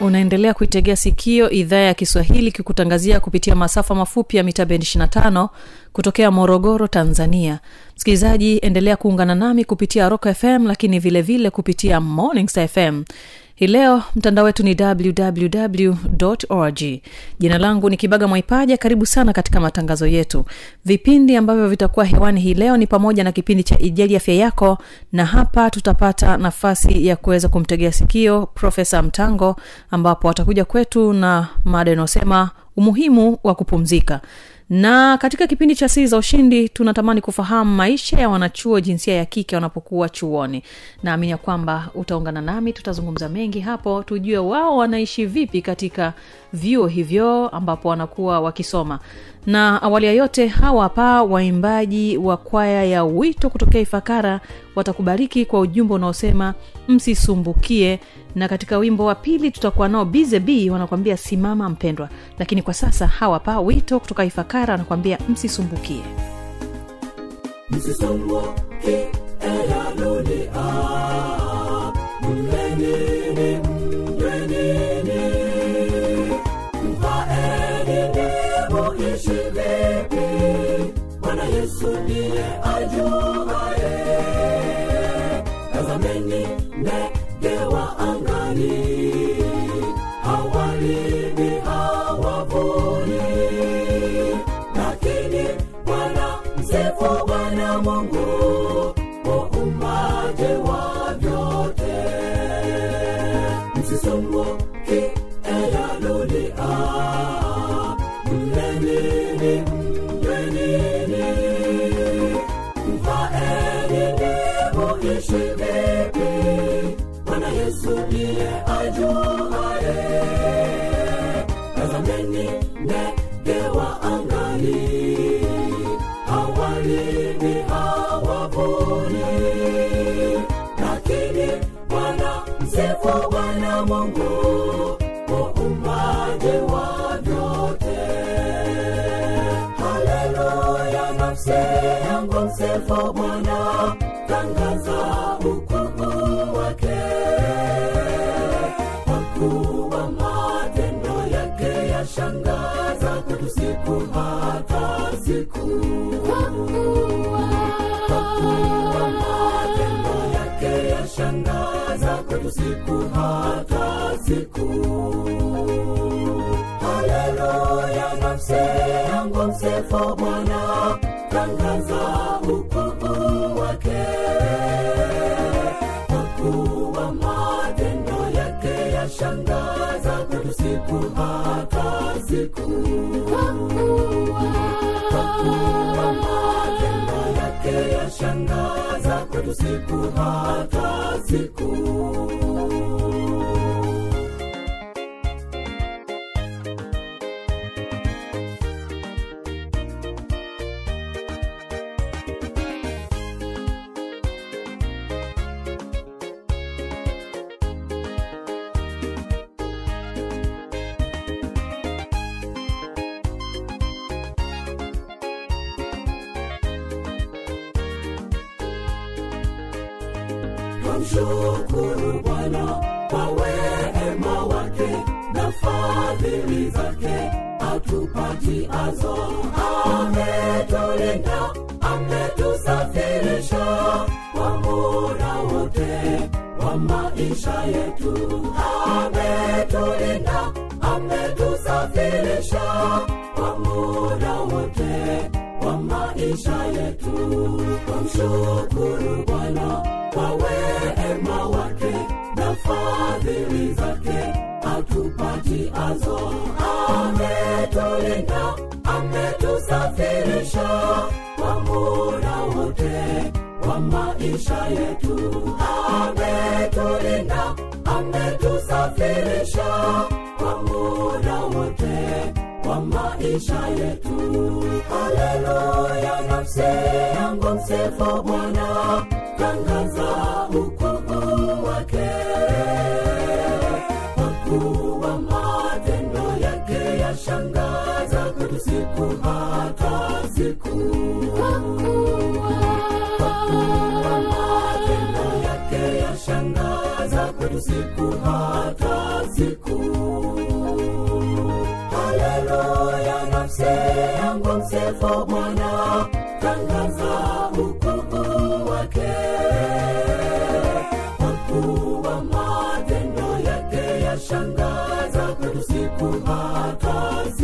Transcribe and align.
unaendelea 0.00 0.54
kuitegea 0.54 0.96
sikio 0.96 1.50
idhaa 1.50 1.76
ya 1.76 1.94
kiswahili 1.94 2.52
kikutangazia 2.52 3.20
kupitia 3.20 3.54
masafa 3.54 3.94
mafupi 3.94 4.36
ya 4.36 4.42
mita 4.42 4.64
bendi 4.64 4.86
25 4.86 5.48
kutokea 5.92 6.30
morogoro 6.30 6.86
tanzania. 6.88 7.60
Msikilizaji 7.96 8.58
endelea 8.62 8.96
kuungana 8.96 9.34
nami 9.34 9.64
kupitia 9.64 10.08
rock 10.08 10.32
fm 10.34 10.66
lakini 10.66 10.98
vilevile 10.98 11.38
vile 11.38 11.50
kupitia 11.50 12.00
morning 12.00 12.48
Star 12.48 12.68
fm 12.68 13.02
hii 13.60 13.66
leo 13.66 14.02
mtandao 14.16 14.44
wetu 14.44 14.62
ni 14.62 14.76
www 14.80 15.94
org. 16.48 16.80
Jina 17.38 17.58
langu 17.58 17.90
ni 17.90 17.96
kibaga 17.96 18.28
mwaipaja. 18.28 18.76
Karibu 18.76 19.06
sana 19.06 19.32
katika 19.32 19.60
matangazo 19.60 20.06
yetu. 20.06 20.44
Vipindi 20.84 21.36
ambavyo 21.36 21.68
vitakuwa 21.68 22.04
hewani 22.04 22.40
hii 22.40 22.54
leo 22.54 22.76
ni 22.76 22.86
pamoja 22.86 23.24
na 23.24 23.32
kipindi 23.32 23.62
cha 23.64 23.78
ijali 23.78 24.16
afya 24.16 24.34
yako 24.34 24.78
na 25.12 25.24
hapa 25.24 25.70
tutapata 25.70 26.36
nafasi 26.36 27.06
ya 27.06 27.16
kuweza 27.16 27.48
kumtegea 27.48 27.92
sikio 27.92 28.46
profesa 28.46 29.02
mtango 29.02 29.56
ambapo 29.90 30.30
atakuja 30.30 30.64
kwetu 30.64 31.12
na 31.12 31.48
mada 31.64 31.92
inayosema 31.92 32.50
umuhimu 32.76 33.38
wa 33.44 33.54
kupumzika 33.54 34.20
na 34.70 35.18
katika 35.18 35.46
kipindi 35.46 35.74
cha 35.74 35.88
siri 35.88 36.06
za 36.06 36.16
ushindi 36.18 36.68
tunatamani 36.68 37.20
kufahamu 37.20 37.74
maisha 37.76 38.20
ya 38.20 38.28
wanachuo 38.28 38.80
jinsia 38.80 39.14
ya 39.14 39.24
kike 39.24 39.54
wanapokuwa 39.54 40.08
chuoni. 40.08 40.62
Naamini 41.02 41.30
ya 41.30 41.36
kwamba 41.36 41.88
utaungana 41.94 42.40
nami 42.40 42.72
tutazungumza 42.72 43.28
mengi 43.28 43.60
hapo 43.60 44.02
tujue 44.02 44.38
wao 44.38 44.76
wanaishi 44.76 45.26
vipi 45.26 45.62
katika 45.62 46.12
vyuo 46.52 46.86
hivyo 46.86 47.48
ambapo 47.48 47.88
wanakuwa 47.88 48.40
wakisoma. 48.40 48.98
Na 49.46 49.82
awali 49.82 50.06
ya 50.06 50.12
yote 50.12 50.46
hawa 50.46 50.82
hapa 50.82 51.22
waimbaji 51.22 52.16
wa 52.18 52.36
kwaya 52.36 52.84
ya 52.84 53.04
wito 53.04 53.50
kutokea 53.50 53.80
ifakara 53.80 54.40
watakubariki 54.74 55.44
kwa 55.46 55.60
ujumbe 55.60 55.94
unaosema 55.94 56.54
msisumbukie. 56.88 58.00
Na 58.34 58.48
katika 58.48 58.78
wimbo 58.78 59.04
wa 59.04 59.14
pili 59.14 59.50
tutakuwa 59.50 59.88
nao 59.88 60.04
bzb 60.04 60.48
wanakuambia 60.70 61.16
simama 61.16 61.68
mpendwa. 61.68 62.08
Lakini 62.38 62.62
kwa 62.62 62.74
sasa 62.74 63.06
hawa 63.06 63.34
hapa 63.34 63.60
wito 63.60 64.00
kutoka 64.00 64.24
ifakara 64.24 64.59
wanakuambia 64.72 65.18
msisumbukie. 65.28 66.02
Msisumbuke 67.70 69.08
ela 69.40 69.92
dunia 69.96 70.52
mlenini 72.22 73.19
yake 152.20 152.48
yashangaza 152.48 153.22
kwetu 153.26 153.50
siku 153.50 154.02
hata 154.14 155.16
siku. 155.24 155.66
Kwa 158.08 158.20
kuwa 158.36 159.08
matendo 159.10 160.14
yake 160.34 160.88
yashangaza 160.88 162.16
kwetu 162.28 162.50
siku 162.50 163.04
hata 163.14 164.18
siku. 164.26 164.68
Haleluya 166.80 168.14
nafsi 168.22 168.52
yangu 168.52 169.42
msifu 169.42 170.16
bwana. 170.16 170.98
Tangaza 171.30 172.00
ukuu 172.42 172.59
kwetu 189.30 189.54
siku 189.54 189.94
siku 189.94 189.96
hata 190.16 191.18
siku 191.28 191.70
mshukuru 221.00 222.20
bwana 222.24 222.66
kwa 223.10 223.26
wema 223.30 224.44
wake 224.44 224.90
na 225.34 225.52
fadhili 225.52 226.70
zake 226.70 227.30
atupatiazo 227.74 229.18
ametulinda 229.84 231.50
ametusafirisha 231.80 233.66
kwa 234.32 234.50
muda 234.58 235.34
wote 235.36 236.20
wa 236.66 236.76
maisha 236.76 237.62
yetu. 237.64 238.46
Ametulinda 238.86 240.52
ametusafirisha 240.80 242.60
kwa 243.34 243.58
muda 243.58 244.32
wote 244.40 245.30
wa 245.66 245.76
maisha 245.78 246.64
yetu. 246.64 247.10
Kwa 247.86 248.00
mshukuru 248.02 249.24
bwana 249.26 249.82
wake 251.50 251.92
na 252.36 252.54
fadhili 252.54 253.74
zake 253.74 254.32
atupatiazo 254.78 256.32
ametulinda 256.88 258.54
ametusafirisha 258.84 260.68
kwa 261.40 261.60
muda 261.60 262.36
wote 262.56 263.32
wa 263.68 263.80
maisha 263.80 264.66
yetu. 264.66 265.42
Ametulinda 266.00 267.54
ametusafirisha 267.84 269.64
kwa 270.38 270.62
muda 270.62 271.34
wote 271.40 272.34
wa 272.68 272.80
maisha 272.80 273.66
yetu. 273.68 274.10
Haleluya 274.90 276.20
nafsi 276.28 276.60
yangu 277.16 277.46
msifu 277.50 278.22
bwana 278.22 279.06
kwetu 288.64 290.22
siku. 290.34 290.76
Matendo 294.30 295.26
yake 295.44 295.98
yashangaza 296.02 297.32
kwetu. 297.38 297.60
Siku 297.60 298.14
hata 298.24 299.22
siku. 299.34 299.78
Haleluya 301.96 303.26
nafsi 303.30 303.62
yangu 304.22 304.48
msifu 304.52 305.24
bwana. 305.28 306.06
Tangaza 306.40 307.50
ukuu 307.58 308.70
wake. 308.70 309.12
Kwa 311.18 312.22
matendo 312.24 313.38
yake 313.50 314.04
yashangaza 314.04 315.22
kwetu. 315.40 315.62
Siku 315.62 316.04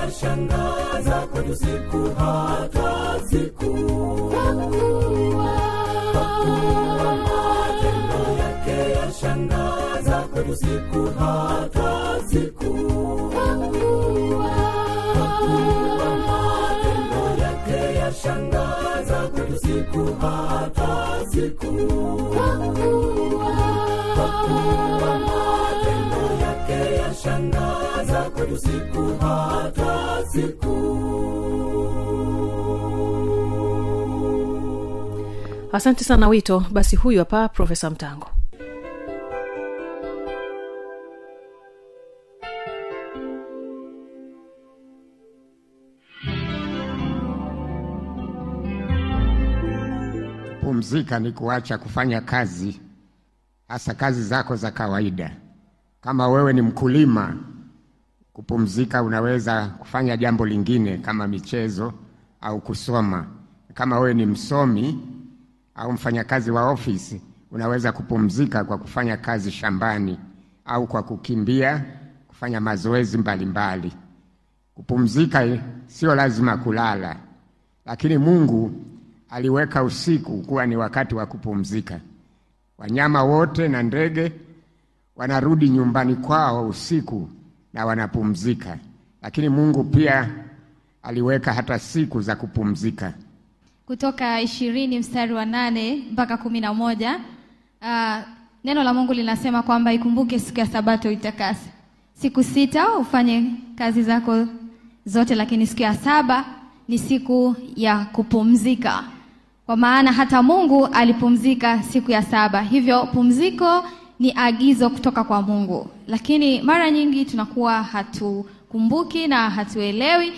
yashangaza 0.00 1.26
kwetu 1.32 1.54
siku 1.56 2.00
hata 2.18 3.20
siku. 3.30 3.70
Matendo 7.24 8.20
yake 8.42 8.76
yashangaza 8.98 10.16
kwetu 10.32 10.56
siku 10.56 11.00
hata 11.18 12.20
siku. 12.30 12.72
Matendo 16.26 17.42
yake 17.42 17.78
yashangaza 17.98 19.28
kwetu 19.34 19.58
siku 19.58 20.02
hata 20.20 20.90
siku. 21.32 21.72
Kwa 24.16 24.28
kuwa 24.44 25.12
yake 27.30 28.30
kwetu 28.30 28.58
siku 28.58 29.16
hata 29.20 30.26
siku. 30.32 30.76
Asante 35.72 36.04
sana 36.04 36.28
wito. 36.28 36.64
Basi 36.70 36.96
huyu 36.96 37.18
hapa 37.18 37.48
profesa 37.48 37.90
mtango. 37.90 38.26
Pumzika 50.60 51.18
ni 51.18 51.32
kuacha 51.32 51.78
kufanya 51.78 52.20
kazi, 52.20 52.80
hasa 53.68 53.94
kazi 53.94 54.22
zako 54.24 54.56
za 54.56 54.70
kawaida. 54.70 55.36
Kama 56.00 56.28
wewe 56.28 56.52
ni 56.52 56.62
mkulima, 56.62 57.36
kupumzika 58.32 59.02
unaweza 59.02 59.66
kufanya 59.66 60.16
jambo 60.16 60.46
lingine 60.46 60.98
kama 60.98 61.28
michezo 61.28 61.92
au 62.40 62.60
kusoma. 62.60 63.26
Kama 63.74 63.98
wewe 64.00 64.14
ni 64.14 64.26
msomi 64.26 64.98
au 65.74 65.92
mfanyakazi 65.92 66.50
wa 66.50 66.70
ofisi, 66.70 67.22
unaweza 67.50 67.92
kupumzika 67.92 68.64
kwa 68.64 68.78
kufanya 68.78 69.16
kazi 69.16 69.50
shambani 69.50 70.18
au 70.64 70.86
kwa 70.86 71.02
kukimbia, 71.02 71.84
kufanya 72.28 72.60
mazoezi 72.60 73.18
mbalimbali. 73.18 73.92
Kupumzika 74.74 75.58
sio 75.86 76.14
lazima 76.14 76.56
kulala, 76.56 77.16
lakini 77.86 78.18
Mungu 78.18 78.72
aliweka 79.30 79.82
usiku 79.82 80.38
kuwa 80.42 80.66
ni 80.66 80.76
wakati 80.76 81.14
wa 81.14 81.26
kupumzika. 81.26 82.00
Wanyama 82.78 83.24
wote 83.24 83.68
na 83.68 83.82
ndege 83.82 84.32
wanarudi 85.20 85.68
nyumbani 85.68 86.14
kwao 86.16 86.68
usiku 86.68 87.28
na 87.72 87.86
wanapumzika, 87.86 88.78
lakini 89.22 89.48
Mungu 89.48 89.84
pia 89.84 90.28
aliweka 91.02 91.52
hata 91.52 91.78
siku 91.78 92.20
za 92.22 92.36
kupumzika. 92.36 93.12
kutoka 93.86 94.40
ishirini 94.40 94.98
mstari 94.98 95.32
wa 95.32 95.44
nane 95.44 96.02
mpaka 96.12 96.36
kumi 96.36 96.60
na 96.60 96.74
moja 96.74 97.20
uh, 97.82 98.16
neno 98.64 98.82
la 98.82 98.94
mungu 98.94 99.12
linasema 99.12 99.62
kwamba 99.62 99.92
ikumbuke 99.92 100.38
siku 100.38 100.60
ya 100.60 100.66
sabato 100.66 101.10
itakase. 101.10 101.70
Siku 102.14 102.42
sita 102.42 102.92
ufanye 102.96 103.52
kazi 103.76 104.02
zako 104.02 104.46
zote 105.06 105.34
lakini 105.34 105.66
siku 105.66 105.82
ya 105.82 105.94
saba 105.94 106.44
ni 106.88 106.98
siku 106.98 107.56
ya 107.76 108.04
kupumzika. 108.04 109.04
Kwa 109.66 109.76
maana 109.76 110.12
hata 110.12 110.42
mungu 110.42 110.86
alipumzika 110.86 111.82
siku 111.82 112.10
ya 112.10 112.22
saba. 112.22 112.62
Hivyo 112.62 113.06
pumziko 113.06 113.84
ni 114.20 114.32
agizo 114.36 114.90
kutoka 114.90 115.24
kwa 115.24 115.42
mungu. 115.42 115.90
Lakini 116.08 116.62
mara 116.62 116.90
nyingi 116.90 117.24
tunakuwa 117.24 117.82
hatukumbuki 117.82 119.26
na 119.26 119.50
hatuelewi 119.50 120.32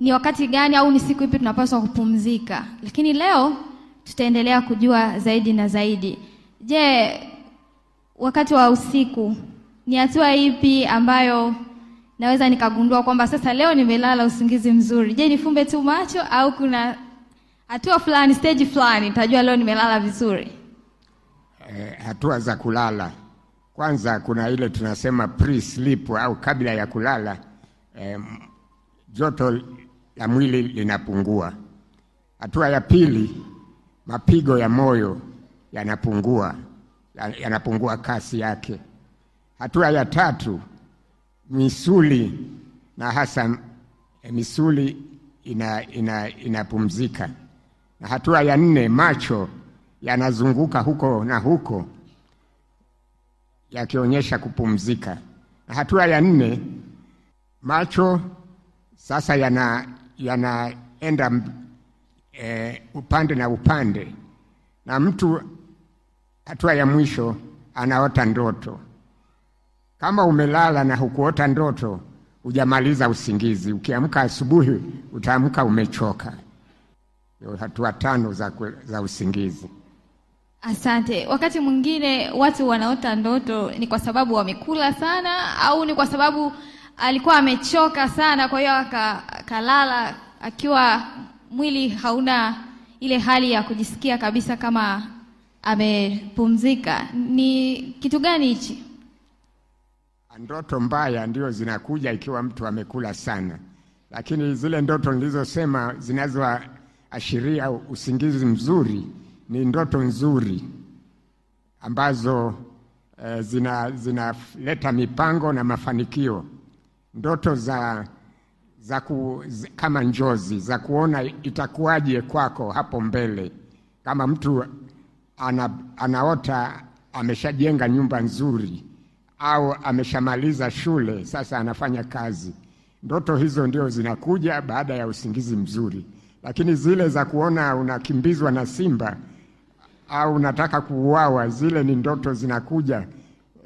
ni 0.00 0.12
wakati 0.12 0.46
gani 0.46 0.76
au 0.76 0.90
ni 0.90 1.00
siku 1.00 1.24
ipi 1.24 1.38
tunapaswa 1.38 1.80
kupumzika. 1.80 2.64
Lakini 2.82 3.12
leo 3.12 3.56
tutaendelea 4.04 4.60
kujua 4.60 5.18
zaidi 5.18 5.52
na 5.52 5.68
zaidi. 5.68 6.18
Je 6.60 7.12
wakati 8.18 8.54
wa 8.54 8.70
usiku 8.70 9.36
ni 9.86 9.96
hatua 9.96 10.34
ipi 10.36 10.86
ambayo 10.86 11.54
naweza 12.18 12.48
nikagundua 12.48 13.02
kwamba 13.02 13.26
sasa 13.26 13.54
leo 13.54 13.74
nimelala 13.74 14.24
usingizi 14.24 14.72
mzuri? 14.72 15.14
Je 15.14 15.28
nifumbe 15.28 15.64
tu 15.64 15.82
macho 15.82 16.22
au 16.22 16.52
kuna 16.52 16.96
hatua 17.68 17.98
fulani 17.98 18.34
stage 18.34 18.66
fulani 18.66 19.08
nitajua 19.08 19.42
leo 19.42 19.56
nimelala 19.56 20.00
vizuri? 20.00 20.52
Eh, 21.68 21.98
hatua 22.06 22.40
za 22.40 22.56
kulala. 22.56 23.12
Kwanza 23.76 24.20
kuna 24.20 24.48
ile 24.48 24.68
tunasema 24.68 25.28
pre-sleep 25.28 26.10
au 26.10 26.36
kabla 26.36 26.70
ya 26.72 26.86
kulala 26.86 27.38
eh, 27.94 28.20
joto 29.08 29.60
la 30.16 30.28
mwili 30.28 30.62
linapungua. 30.62 31.52
Hatua 32.38 32.68
ya 32.68 32.80
pili, 32.80 33.42
mapigo 34.06 34.58
ya 34.58 34.68
moyo 34.68 35.20
yanapungua, 35.72 36.54
yanapungua 37.40 37.96
kasi 37.96 38.40
yake. 38.40 38.80
Hatua 39.58 39.90
ya 39.90 40.04
tatu, 40.04 40.60
misuli 41.50 42.50
na 42.96 43.12
hasa 43.12 43.58
eh, 44.22 44.32
misuli 44.32 45.02
ina, 45.44 45.86
ina, 45.90 46.28
inapumzika. 46.28 47.30
Na 48.00 48.08
hatua 48.08 48.42
ya 48.42 48.56
nne, 48.56 48.88
macho 48.88 49.48
yanazunguka 50.02 50.80
huko 50.80 51.24
na 51.24 51.38
huko 51.38 51.86
yakionyesha 53.70 54.38
kupumzika. 54.38 55.18
Na 55.68 55.74
hatua 55.74 56.06
ya 56.06 56.20
nne, 56.20 56.60
macho 57.62 58.20
sasa 58.96 59.36
yana 59.36 59.88
yanaenda 60.18 61.42
e, 62.32 62.82
upande 62.94 63.34
na 63.34 63.48
upande, 63.48 64.14
na 64.86 65.00
mtu 65.00 65.40
hatua 66.46 66.74
ya 66.74 66.86
mwisho 66.86 67.36
anaota 67.74 68.24
ndoto. 68.24 68.80
Kama 69.98 70.24
umelala 70.24 70.84
na 70.84 70.96
hukuota 70.96 71.46
ndoto, 71.46 72.00
hujamaliza 72.42 73.08
usingizi. 73.08 73.72
Ukiamka 73.72 74.20
asubuhi, 74.20 74.80
utaamka 75.12 75.64
umechoka. 75.64 76.32
Hatua 77.58 77.92
tano 77.92 78.32
za, 78.32 78.52
za 78.84 79.02
usingizi. 79.02 79.70
Asante. 80.66 81.26
Wakati 81.26 81.60
mwingine 81.60 82.30
watu 82.30 82.68
wanaota 82.68 83.16
ndoto 83.16 83.70
ni 83.70 83.86
kwa 83.86 83.98
sababu 83.98 84.34
wamekula 84.34 84.92
sana 84.92 85.58
au 85.60 85.84
ni 85.84 85.94
kwa 85.94 86.06
sababu 86.06 86.52
alikuwa 86.96 87.36
amechoka 87.36 88.08
sana, 88.08 88.48
kwa 88.48 88.60
hiyo 88.60 88.72
akalala 88.72 90.14
akiwa 90.40 91.02
mwili 91.50 91.88
hauna 91.88 92.56
ile 93.00 93.18
hali 93.18 93.52
ya 93.52 93.62
kujisikia 93.62 94.18
kabisa 94.18 94.56
kama 94.56 95.06
amepumzika. 95.62 97.08
Ni 97.14 97.76
kitu 98.00 98.20
gani 98.20 98.46
hichi? 98.46 98.84
Ndoto 100.38 100.80
mbaya 100.80 101.26
ndio 101.26 101.50
zinakuja 101.50 102.12
ikiwa 102.12 102.42
mtu 102.42 102.66
amekula 102.66 103.14
sana, 103.14 103.58
lakini 104.10 104.54
zile 104.54 104.80
ndoto 104.80 105.12
nilizosema 105.12 105.94
zinazoashiria 105.98 107.70
usingizi 107.70 108.46
mzuri 108.46 109.06
ni 109.48 109.64
ndoto 109.64 110.02
nzuri 110.02 110.64
ambazo 111.80 112.54
eh, 113.24 113.40
zina 113.40 113.90
zinaleta 113.90 114.92
mipango 114.92 115.52
na 115.52 115.64
mafanikio, 115.64 116.44
ndoto 117.14 117.54
za 117.54 118.06
za 118.80 119.00
ku, 119.00 119.44
zi, 119.46 119.68
kama 119.76 120.02
njozi 120.02 120.60
za 120.60 120.78
kuona 120.78 121.22
itakuwaje 121.22 122.22
kwako 122.22 122.70
hapo 122.70 123.00
mbele, 123.00 123.52
kama 124.04 124.26
mtu 124.26 124.64
ana, 125.36 125.70
anaota 125.96 126.82
ameshajenga 127.12 127.88
nyumba 127.88 128.20
nzuri 128.20 128.84
au 129.38 129.72
ameshamaliza 129.82 130.70
shule, 130.70 131.24
sasa 131.24 131.58
anafanya 131.58 132.04
kazi. 132.04 132.52
Ndoto 133.02 133.36
hizo 133.36 133.66
ndio 133.66 133.88
zinakuja 133.88 134.60
baada 134.62 134.94
ya 134.94 135.06
usingizi 135.06 135.56
mzuri, 135.56 136.06
lakini 136.42 136.74
zile 136.74 137.08
za 137.08 137.24
kuona 137.24 137.76
unakimbizwa 137.76 138.50
na 138.52 138.66
simba 138.66 139.16
au 140.08 140.34
unataka 140.34 140.80
kuuawa, 140.80 141.48
zile 141.48 141.82
ni 141.84 141.96
ndoto 141.96 142.34
zinakuja 142.34 143.06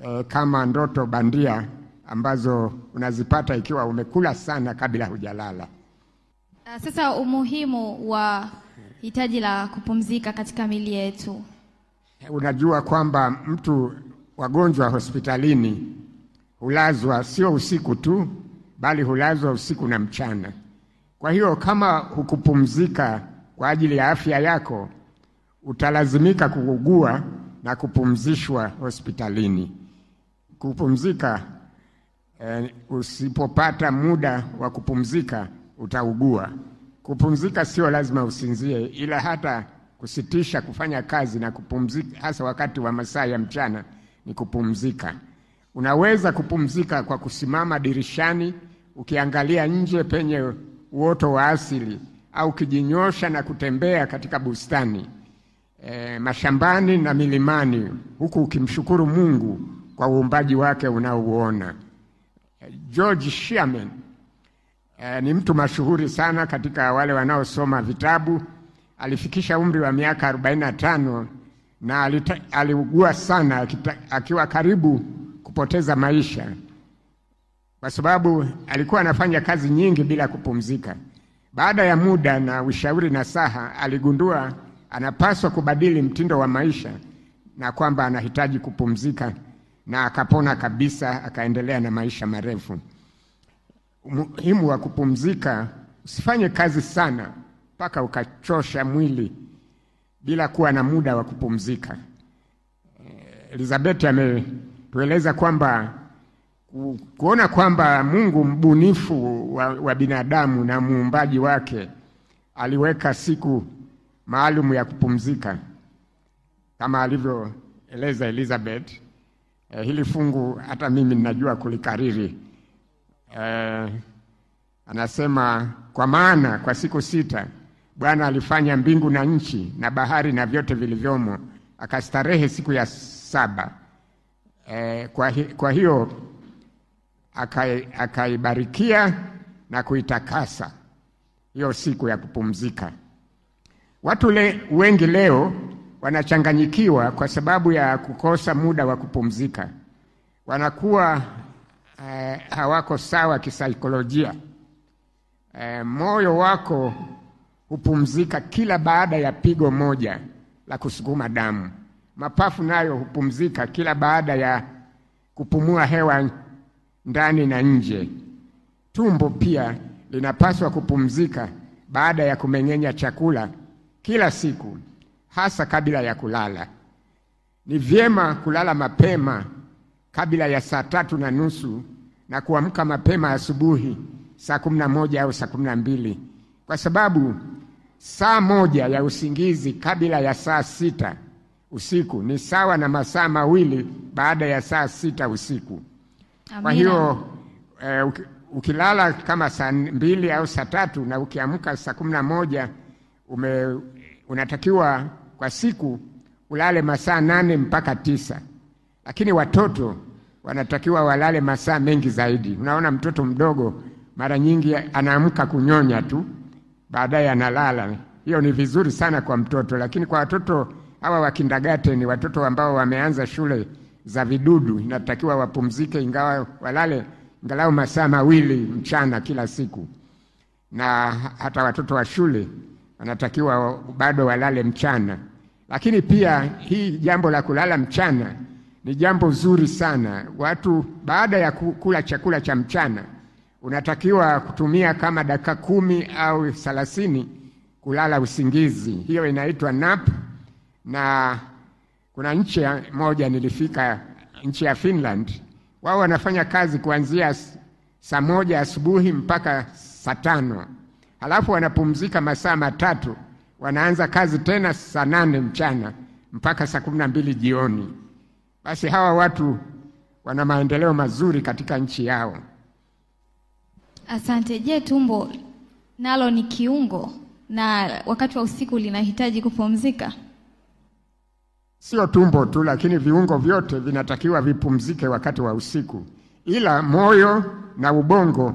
e, 0.05 0.23
kama 0.25 0.67
ndoto 0.67 1.07
bandia 1.07 1.69
ambazo 2.07 2.73
unazipata 2.95 3.57
ikiwa 3.57 3.85
umekula 3.87 4.35
sana 4.35 4.75
kabla 4.75 5.07
hujalala. 5.07 5.67
Ah, 6.65 6.81
Sasa 6.81 7.17
umuhimu 7.17 8.11
wa 8.11 8.49
hitaji 9.01 9.41
la 9.41 9.67
kupumzika 9.67 10.33
katika 10.33 10.67
mili 10.67 10.93
yetu. 10.93 11.43
Unajua 12.31 12.83
kwamba 12.83 13.31
mtu 13.31 13.93
wagonjwa 14.37 14.89
hospitalini 14.89 15.97
hulazwa 16.59 17.25
sio 17.25 17.53
usiku 17.53 17.95
tu, 17.97 18.29
bali 18.79 19.03
hulazwa 19.03 19.51
usiku 19.53 19.89
na 19.89 19.99
mchana. 19.99 20.53
Kwa 21.19 21.33
hiyo 21.33 21.57
kama 21.57 21.99
hukupumzika 21.99 23.21
kwa 23.57 23.69
ajili 23.69 23.97
ya 23.97 24.11
afya 24.11 24.39
yako, 24.39 24.89
utalazimika 25.63 26.49
kuugua 26.49 27.23
na 27.63 27.77
kupumzishwa 27.77 28.69
hospitalini. 28.69 29.73
Kupumzika 30.59 31.43
eh, 32.41 32.75
usipopata 32.91 33.93
muda 33.93 34.45
wa 34.59 34.71
kupumzika 34.71 35.49
utaugua. 35.79 36.51
Kupumzika 37.03 37.65
sio 37.65 37.91
lazima 37.91 38.25
usinzie, 38.25 38.81
ila 38.87 39.21
hata 39.21 39.65
kusitisha 39.99 40.61
kufanya 40.63 41.03
kazi 41.03 41.39
na 41.39 41.51
kupumzika, 41.51 42.21
hasa 42.21 42.45
wakati 42.45 42.81
wa 42.81 42.93
masaa 42.93 43.25
ya 43.25 43.39
mchana, 43.39 43.85
ni 44.27 44.35
kupumzika. 44.35 45.15
Unaweza 45.75 46.33
kupumzika 46.33 47.03
kwa 47.03 47.19
kusimama 47.19 47.79
dirishani 47.79 48.55
ukiangalia 48.97 49.67
nje 49.67 50.05
penye 50.05 50.53
uoto 50.93 51.33
wa 51.33 51.47
asili, 51.49 52.01
au 52.33 52.49
ukijinyosha 52.49 53.29
na 53.29 53.43
kutembea 53.43 54.07
katika 54.07 54.39
bustani 54.39 55.07
e, 55.87 56.19
mashambani 56.19 56.99
na 56.99 57.15
milimani, 57.15 57.91
huku 58.19 58.43
ukimshukuru 58.43 59.07
Mungu 59.07 59.61
kwa 59.97 60.09
uumbaji 60.09 60.55
wake 60.55 60.89
unaouona. 60.89 61.75
George 62.91 63.31
Sherman 63.31 63.89
e, 64.99 65.21
ni 65.21 65.35
mtu 65.35 65.55
mashuhuri 65.55 66.09
sana 66.09 66.47
katika 66.47 66.93
wale 66.93 67.13
wanaosoma 67.13 67.83
vitabu. 67.83 68.43
Alifikisha 68.99 69.59
umri 69.59 69.81
wa 69.81 69.93
miaka 69.93 70.33
45 70.33 71.25
na 71.81 72.03
alita, 72.03 72.41
aliugua 72.53 73.15
sana 73.15 73.57
akita, 73.57 73.97
akiwa 74.11 74.47
karibu 74.47 74.99
kupoteza 75.43 75.97
maisha 75.97 76.47
kwa 77.81 77.91
sababu 77.91 78.47
alikuwa 78.67 79.01
anafanya 79.01 79.41
kazi 79.41 79.69
nyingi 79.71 80.05
bila 80.05 80.29
kupumzika. 80.29 80.97
Baada 81.53 81.85
ya 81.85 81.97
muda 81.97 82.41
na 82.41 82.63
ushauri 82.63 83.11
na 83.11 83.25
saha, 83.25 83.75
aligundua 83.77 84.53
anapaswa 84.91 85.51
kubadili 85.51 86.03
mtindo 86.03 86.39
wa 86.39 86.49
maisha 86.49 86.91
na 87.59 87.73
kwamba 87.73 88.07
anahitaji 88.07 88.59
kupumzika, 88.59 89.33
na 89.87 90.05
akapona 90.05 90.57
kabisa, 90.57 91.25
akaendelea 91.25 91.81
na 91.81 91.91
maisha 91.91 92.27
marefu. 92.27 92.79
Umuhimu 94.05 94.69
wa 94.69 94.79
kupumzika, 94.79 95.69
usifanye 96.05 96.49
kazi 96.49 96.83
sana 96.83 97.31
mpaka 97.75 98.03
ukachosha 98.03 98.85
mwili 98.85 99.33
bila 100.23 100.49
kuwa 100.49 100.73
na 100.73 100.83
muda 100.83 101.17
wa 101.17 101.25
kupumzika. 101.25 101.97
Elizabeth 103.53 104.05
ametueleza 104.05 105.35
kwamba 105.35 105.95
kuona 107.17 107.49
kwamba 107.49 108.05
Mungu 108.05 108.45
mbunifu 108.45 109.55
wa, 109.55 109.69
wa 109.69 109.95
binadamu 109.95 110.65
na 110.65 110.81
muumbaji 110.81 111.39
wake 111.39 111.89
aliweka 112.55 113.15
siku 113.15 113.65
maalum 114.35 114.75
ya 114.75 114.85
kupumzika 114.85 115.59
kama 116.79 117.03
alivyoeleza 117.03 118.27
Elizabeth. 118.27 118.93
Eh, 119.71 119.85
hili 119.85 120.05
fungu 120.05 120.55
hata 120.55 120.91
mimi 120.91 121.15
ninajua 121.15 121.57
kulikariri. 121.57 122.37
Eh, 123.41 123.93
anasema 124.87 125.73
kwa 125.93 126.07
maana 126.07 126.59
kwa 126.59 126.75
siku 126.75 127.03
sita 127.03 127.47
Bwana 127.97 128.27
alifanya 128.27 128.77
mbingu 128.77 129.11
na 129.11 129.25
nchi 129.25 129.73
na 129.79 129.91
bahari 129.91 130.33
na 130.33 130.47
vyote 130.47 130.75
vilivyomo, 130.75 131.39
akastarehe 131.79 132.49
siku 132.49 132.73
ya 132.73 132.87
saba. 132.87 133.71
Eh, 134.67 135.09
kwa, 135.09 135.31
hi, 135.31 135.45
kwa 135.45 135.73
hiyo 135.73 136.13
akai- 137.35 137.89
akaibarikia 137.99 139.15
na 139.71 139.83
kuitakasa 139.83 140.73
hiyo 141.55 141.73
siku 141.73 142.09
ya 142.09 142.17
kupumzika. 142.17 142.93
Watu 144.03 144.31
le, 144.31 144.61
wengi 144.71 145.07
leo 145.07 145.53
wanachanganyikiwa 146.01 147.11
kwa 147.11 147.29
sababu 147.29 147.73
ya 147.73 147.99
kukosa 147.99 148.55
muda 148.55 148.87
wa 148.87 148.97
kupumzika. 148.97 149.69
Wanakuwa 150.47 151.23
eh, 152.09 152.41
hawako 152.51 152.99
sawa 152.99 153.39
kisaikolojia. 153.39 154.35
Eh, 155.61 155.87
moyo 155.87 156.37
wako 156.39 156.95
hupumzika 157.69 158.41
kila 158.41 158.79
baada 158.79 159.17
ya 159.17 159.33
pigo 159.33 159.71
moja 159.71 160.21
la 160.67 160.79
kusukuma 160.79 161.29
damu. 161.29 161.71
Mapafu 162.17 162.63
nayo 162.63 162.97
hupumzika 162.97 163.67
kila 163.67 163.95
baada 163.95 164.35
ya 164.35 164.63
kupumua 165.35 165.87
hewa 165.87 166.31
ndani 167.07 167.47
na 167.47 167.63
nje. 167.63 168.09
Tumbo 168.93 169.31
pia 169.31 169.75
linapaswa 170.11 170.71
kupumzika 170.71 171.49
baada 171.89 172.23
ya 172.25 172.37
kumeng'enya 172.37 172.93
chakula 172.93 173.49
kila 174.03 174.31
siku, 174.31 174.79
hasa 175.29 175.67
kabla 175.67 176.01
ya 176.03 176.15
kulala. 176.15 176.67
Ni 177.67 177.79
vyema 177.79 178.35
kulala 178.35 178.75
mapema 178.75 179.45
kabla 180.13 180.47
ya 180.47 180.61
saa 180.61 180.83
tatu 180.83 181.19
na 181.19 181.31
nusu 181.31 181.83
na 182.29 182.41
kuamka 182.41 182.85
mapema 182.85 183.31
asubuhi 183.31 183.97
saa 184.37 184.59
kumi 184.59 184.79
na 184.79 184.89
moja 184.89 185.23
au 185.23 185.33
saa 185.33 185.47
kumi 185.47 185.65
na 185.65 185.77
mbili 185.77 186.21
kwa 186.67 186.77
sababu 186.77 187.35
saa 187.99 188.41
moja 188.41 188.87
ya 188.87 189.05
usingizi 189.05 189.73
kabla 189.73 190.21
ya 190.21 190.35
saa 190.35 190.63
sita 190.63 191.17
usiku 191.71 192.23
ni 192.23 192.39
sawa 192.39 192.77
na 192.77 192.89
masaa 192.89 193.29
mawili 193.29 193.87
baada 194.15 194.47
ya 194.47 194.61
saa 194.61 194.89
sita 194.89 195.29
usiku. 195.29 195.81
Kwa 196.63 196.73
hiyo 196.73 197.29
eh, 197.83 198.13
ukilala 198.53 199.13
kama 199.13 199.51
saa 199.51 199.73
mbili 199.73 200.33
au 200.33 200.47
saa 200.47 200.65
tatu 200.65 201.05
na 201.05 201.19
ukiamka 201.19 201.77
saa 201.77 201.95
kumi 201.95 202.13
na 202.13 202.23
moja 202.23 202.69
ume, 203.31 203.79
unatakiwa 204.29 205.05
kwa 205.39 205.51
siku 205.51 206.01
ulale 206.51 206.83
masaa 206.83 207.21
nane 207.21 207.57
mpaka 207.57 207.97
tisa, 207.97 208.41
lakini 209.05 209.33
watoto 209.33 209.97
wanatakiwa 210.45 211.05
walale 211.05 211.41
masaa 211.41 211.81
mengi 211.81 212.11
zaidi. 212.11 212.57
Unaona, 212.61 212.91
mtoto 212.91 213.25
mdogo 213.25 213.83
mara 214.17 214.39
nyingi 214.39 214.75
anaamka 214.77 215.47
kunyonya 215.47 216.03
tu, 216.03 216.25
baadaye 216.91 217.31
analala. 217.31 217.97
Hiyo 218.25 218.41
ni 218.41 218.53
vizuri 218.53 218.91
sana 218.91 219.21
kwa 219.21 219.37
mtoto, 219.37 219.77
lakini 219.77 220.07
kwa 220.07 220.19
watoto 220.19 220.69
hawa 221.01 221.21
wa 221.21 221.31
kindergarten, 221.31 222.05
watoto 222.05 222.45
ambao 222.45 222.75
wameanza 222.75 223.27
shule 223.27 223.67
za 224.05 224.25
vidudu, 224.25 224.79
inatakiwa 224.81 225.37
wapumzike, 225.37 226.03
ingawa 226.03 226.47
walale 226.61 227.05
angalau 227.45 227.73
masaa 227.73 228.09
mawili 228.09 228.57
mchana 228.57 229.21
kila 229.21 229.47
siku, 229.47 229.89
na 230.73 231.11
hata 231.39 231.65
watoto 231.65 231.95
wa 231.95 232.05
shule 232.05 232.49
wanatakiwa 233.01 233.79
bado 233.99 234.27
walale 234.27 234.63
mchana. 234.63 235.19
Lakini 235.69 236.03
pia 236.03 236.51
hii 236.59 236.91
jambo 236.99 237.31
la 237.31 237.43
kulala 237.43 237.79
mchana 237.79 238.35
ni 238.85 238.95
jambo 238.95 239.31
zuri 239.31 239.69
sana. 239.69 240.27
Watu 240.39 240.85
baada 241.05 241.39
ya 241.39 241.53
kula 241.53 242.03
chakula 242.03 242.41
cha 242.41 242.55
mchana 242.57 243.05
unatakiwa 243.63 244.41
kutumia 244.41 244.95
kama 244.95 245.25
dakika 245.25 245.55
kumi 245.55 246.09
au 246.19 246.51
thelathini 246.53 247.29
kulala 247.81 248.21
usingizi. 248.21 248.93
Hiyo 248.93 249.27
inaitwa 249.27 249.73
nap, 249.73 250.09
na 250.85 251.39
kuna 252.13 252.35
nchi 252.35 252.61
moja 252.93 253.29
nilifika, 253.29 254.01
nchi 254.45 254.65
ya 254.65 254.75
Finland, 254.75 255.43
wao 255.83 255.99
wanafanya 255.99 256.45
kazi 256.45 256.79
kuanzia 256.79 257.35
saa 258.01 258.21
moja 258.21 258.61
asubuhi 258.61 259.13
mpaka 259.13 259.67
saa 259.75 260.15
tano 260.15 260.67
halafu 261.21 261.53
wanapumzika 261.53 262.21
masaa 262.21 262.57
matatu, 262.57 263.17
wanaanza 263.61 264.09
kazi 264.09 264.39
tena 264.39 264.75
saa 264.75 265.05
nane 265.05 265.41
mchana 265.41 265.93
mpaka 266.33 266.67
saa 266.67 266.81
kumi 266.81 266.99
na 266.99 267.09
mbili 267.09 267.35
jioni. 267.35 267.89
Basi 268.65 268.89
hawa 268.89 269.15
watu 269.15 269.59
wana 270.25 270.45
maendeleo 270.45 270.95
mazuri 270.95 271.43
katika 271.43 271.79
nchi 271.79 272.07
yao. 272.07 272.39
Asante. 274.09 274.59
Je, 274.59 274.81
tumbo 274.81 275.31
nalo 275.99 276.31
ni 276.31 276.43
kiungo 276.43 277.13
na 277.49 277.91
wakati 278.07 278.39
wa 278.39 278.45
usiku 278.45 278.79
linahitaji 278.79 279.43
kupumzika? 279.43 280.13
Sio 281.79 282.07
tumbo 282.07 282.47
tu, 282.47 282.63
lakini 282.65 282.99
viungo 282.99 283.39
vyote 283.39 283.79
vinatakiwa 283.79 284.43
vipumzike 284.43 285.09
wakati 285.09 285.41
wa 285.41 285.55
usiku, 285.55 286.07
ila 286.45 286.83
moyo 286.83 287.45
na 287.77 287.93
ubongo 287.93 288.55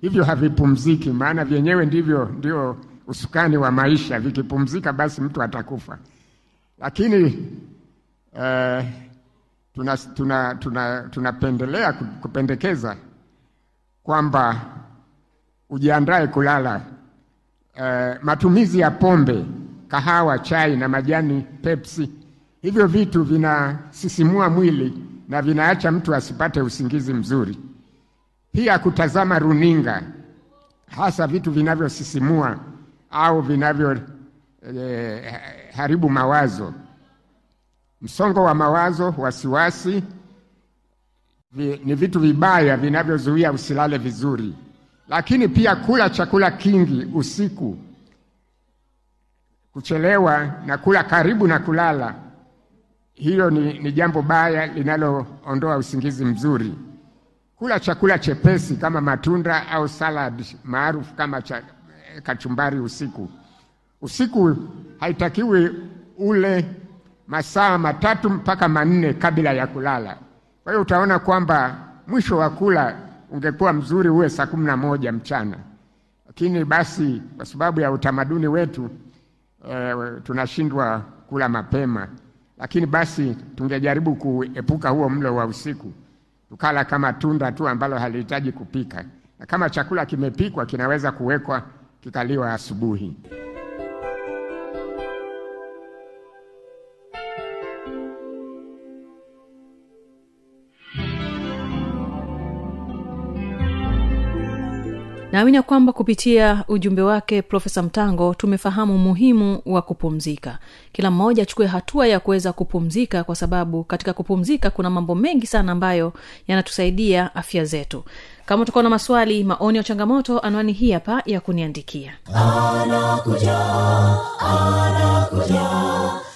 hivyo 0.00 0.24
havipumziki, 0.24 1.10
maana 1.10 1.44
vyenyewe 1.44 1.86
ndivyo 1.86 2.24
ndio 2.38 2.76
usukani 3.06 3.56
wa 3.56 3.70
maisha. 3.70 4.20
Vikipumzika 4.20 4.92
basi 4.92 5.20
mtu 5.20 5.42
atakufa. 5.42 5.98
Lakini 6.78 7.48
eh, 8.40 8.84
tuna, 9.74 9.96
tuna, 9.96 10.54
tuna, 10.54 11.02
tunapendelea 11.02 11.92
kupendekeza 11.92 12.96
kwamba 14.02 14.60
ujiandae 15.70 16.26
kulala. 16.26 16.80
Eh, 17.74 18.16
matumizi 18.22 18.78
ya 18.80 18.90
pombe, 18.90 19.44
kahawa, 19.88 20.38
chai 20.38 20.76
na 20.76 20.88
majani, 20.88 21.44
Pepsi, 21.62 22.10
hivyo 22.62 22.86
vitu 22.86 23.22
vinasisimua 23.24 24.50
mwili 24.50 25.04
na 25.28 25.42
vinaacha 25.42 25.92
mtu 25.92 26.14
asipate 26.14 26.60
usingizi 26.60 27.14
mzuri. 27.14 27.58
Pia 28.52 28.78
kutazama 28.78 29.38
runinga, 29.38 30.02
hasa 30.86 31.26
vitu 31.26 31.50
vinavyosisimua 31.50 32.58
au 33.10 33.40
vinavyo 33.40 33.98
eh, 34.76 35.34
haribu 35.76 36.10
mawazo, 36.10 36.74
msongo 38.02 38.42
wa 38.44 38.54
mawazo, 38.54 39.14
wasiwasi 39.18 40.02
vi, 41.52 41.80
ni 41.84 41.94
vitu 41.94 42.20
vibaya 42.20 42.76
vinavyozuia 42.76 43.52
usilale 43.52 43.98
vizuri. 43.98 44.54
Lakini 45.08 45.48
pia 45.48 45.76
kula 45.76 46.10
chakula 46.10 46.50
kingi 46.50 47.04
usiku, 47.14 47.78
kuchelewa 49.72 50.46
na 50.66 50.78
kula 50.78 51.04
karibu 51.04 51.46
na 51.46 51.58
kulala, 51.58 52.14
hiyo 53.14 53.50
ni, 53.50 53.78
ni 53.78 53.92
jambo 53.92 54.22
baya 54.22 54.66
linaloondoa 54.66 55.76
usingizi 55.76 56.24
mzuri. 56.24 56.74
Kula 57.58 57.80
chakula 57.80 58.18
chepesi 58.18 58.76
kama 58.76 59.00
matunda 59.00 59.68
au 59.68 59.88
salad 59.88 60.44
maarufu 60.64 61.14
kama 61.14 61.42
cha, 61.42 61.62
kachumbari 62.22 62.78
usiku. 62.80 63.28
Usiku 64.02 64.56
haitakiwi 65.00 65.70
ule 66.18 66.64
masaa 67.26 67.78
matatu 67.78 68.30
mpaka 68.30 68.68
manne 68.68 69.12
kabla 69.14 69.52
ya 69.52 69.66
kulala. 69.66 70.16
Kwa 70.64 70.72
hiyo 70.72 70.82
utaona 70.82 71.18
kwamba 71.18 71.76
mwisho 72.06 72.36
wa 72.38 72.50
kula 72.50 72.96
ungekuwa 73.30 73.72
mzuri 73.72 74.08
uwe 74.08 74.28
saa 74.30 74.46
kumi 74.46 74.66
na 74.66 74.76
moja 74.76 75.12
mchana, 75.12 75.56
lakini 76.26 76.64
basi 76.64 77.22
kwa 77.36 77.46
sababu 77.46 77.80
ya 77.80 77.92
utamaduni 77.92 78.46
wetu 78.48 78.90
e, 79.70 79.94
tunashindwa 80.24 81.02
kula 81.28 81.48
mapema, 81.48 82.08
lakini 82.58 82.86
basi 82.86 83.36
tungejaribu 83.56 84.14
kuepuka 84.16 84.88
huo 84.88 85.08
mlo 85.08 85.34
wa 85.36 85.46
usiku, 85.46 85.92
tukala 86.48 86.84
kama 86.84 87.12
tunda 87.12 87.52
tu 87.52 87.68
ambalo 87.68 87.98
halihitaji 87.98 88.52
kupika, 88.52 89.04
na 89.38 89.46
kama 89.46 89.70
chakula 89.70 90.06
kimepikwa 90.06 90.66
kinaweza 90.66 91.12
kuwekwa 91.12 91.62
kikaliwa 92.00 92.52
asubuhi. 92.54 93.16
Naamini 105.32 105.56
ya 105.56 105.62
kwamba 105.62 105.92
kupitia 105.92 106.64
ujumbe 106.68 107.02
wake 107.02 107.42
profesa 107.42 107.82
mtango 107.82 108.34
tumefahamu 108.34 108.94
umuhimu 108.94 109.62
wa 109.66 109.82
kupumzika. 109.82 110.58
Kila 110.92 111.10
mmoja 111.10 111.42
achukue 111.42 111.66
hatua 111.66 112.06
ya 112.06 112.20
kuweza 112.20 112.52
kupumzika 112.52 113.24
kwa 113.24 113.36
sababu 113.36 113.84
katika 113.84 114.12
kupumzika 114.12 114.70
kuna 114.70 114.90
mambo 114.90 115.14
mengi 115.14 115.46
sana 115.46 115.72
ambayo 115.72 116.12
yanatusaidia 116.48 117.34
afya 117.34 117.64
zetu. 117.64 118.04
Kama 118.46 118.62
utakuwa 118.62 118.84
na 118.84 118.90
maswali 118.90 119.44
maoni 119.44 119.78
ya 119.78 119.84
changamoto 119.84 120.38
anwani 120.40 120.72
hii 120.72 120.92
hapa 120.92 121.22
ya 121.26 121.40
kuniandikia. 121.40 122.12
Anakuja 122.34 123.58
anakuja 124.40 125.68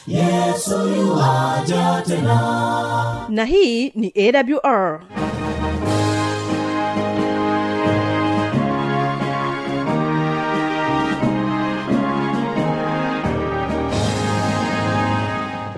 yesu 0.07 1.19
tena. 2.07 3.27
Na 3.29 3.45
hii 3.45 3.91
ni 3.91 4.13
awr 4.17 5.01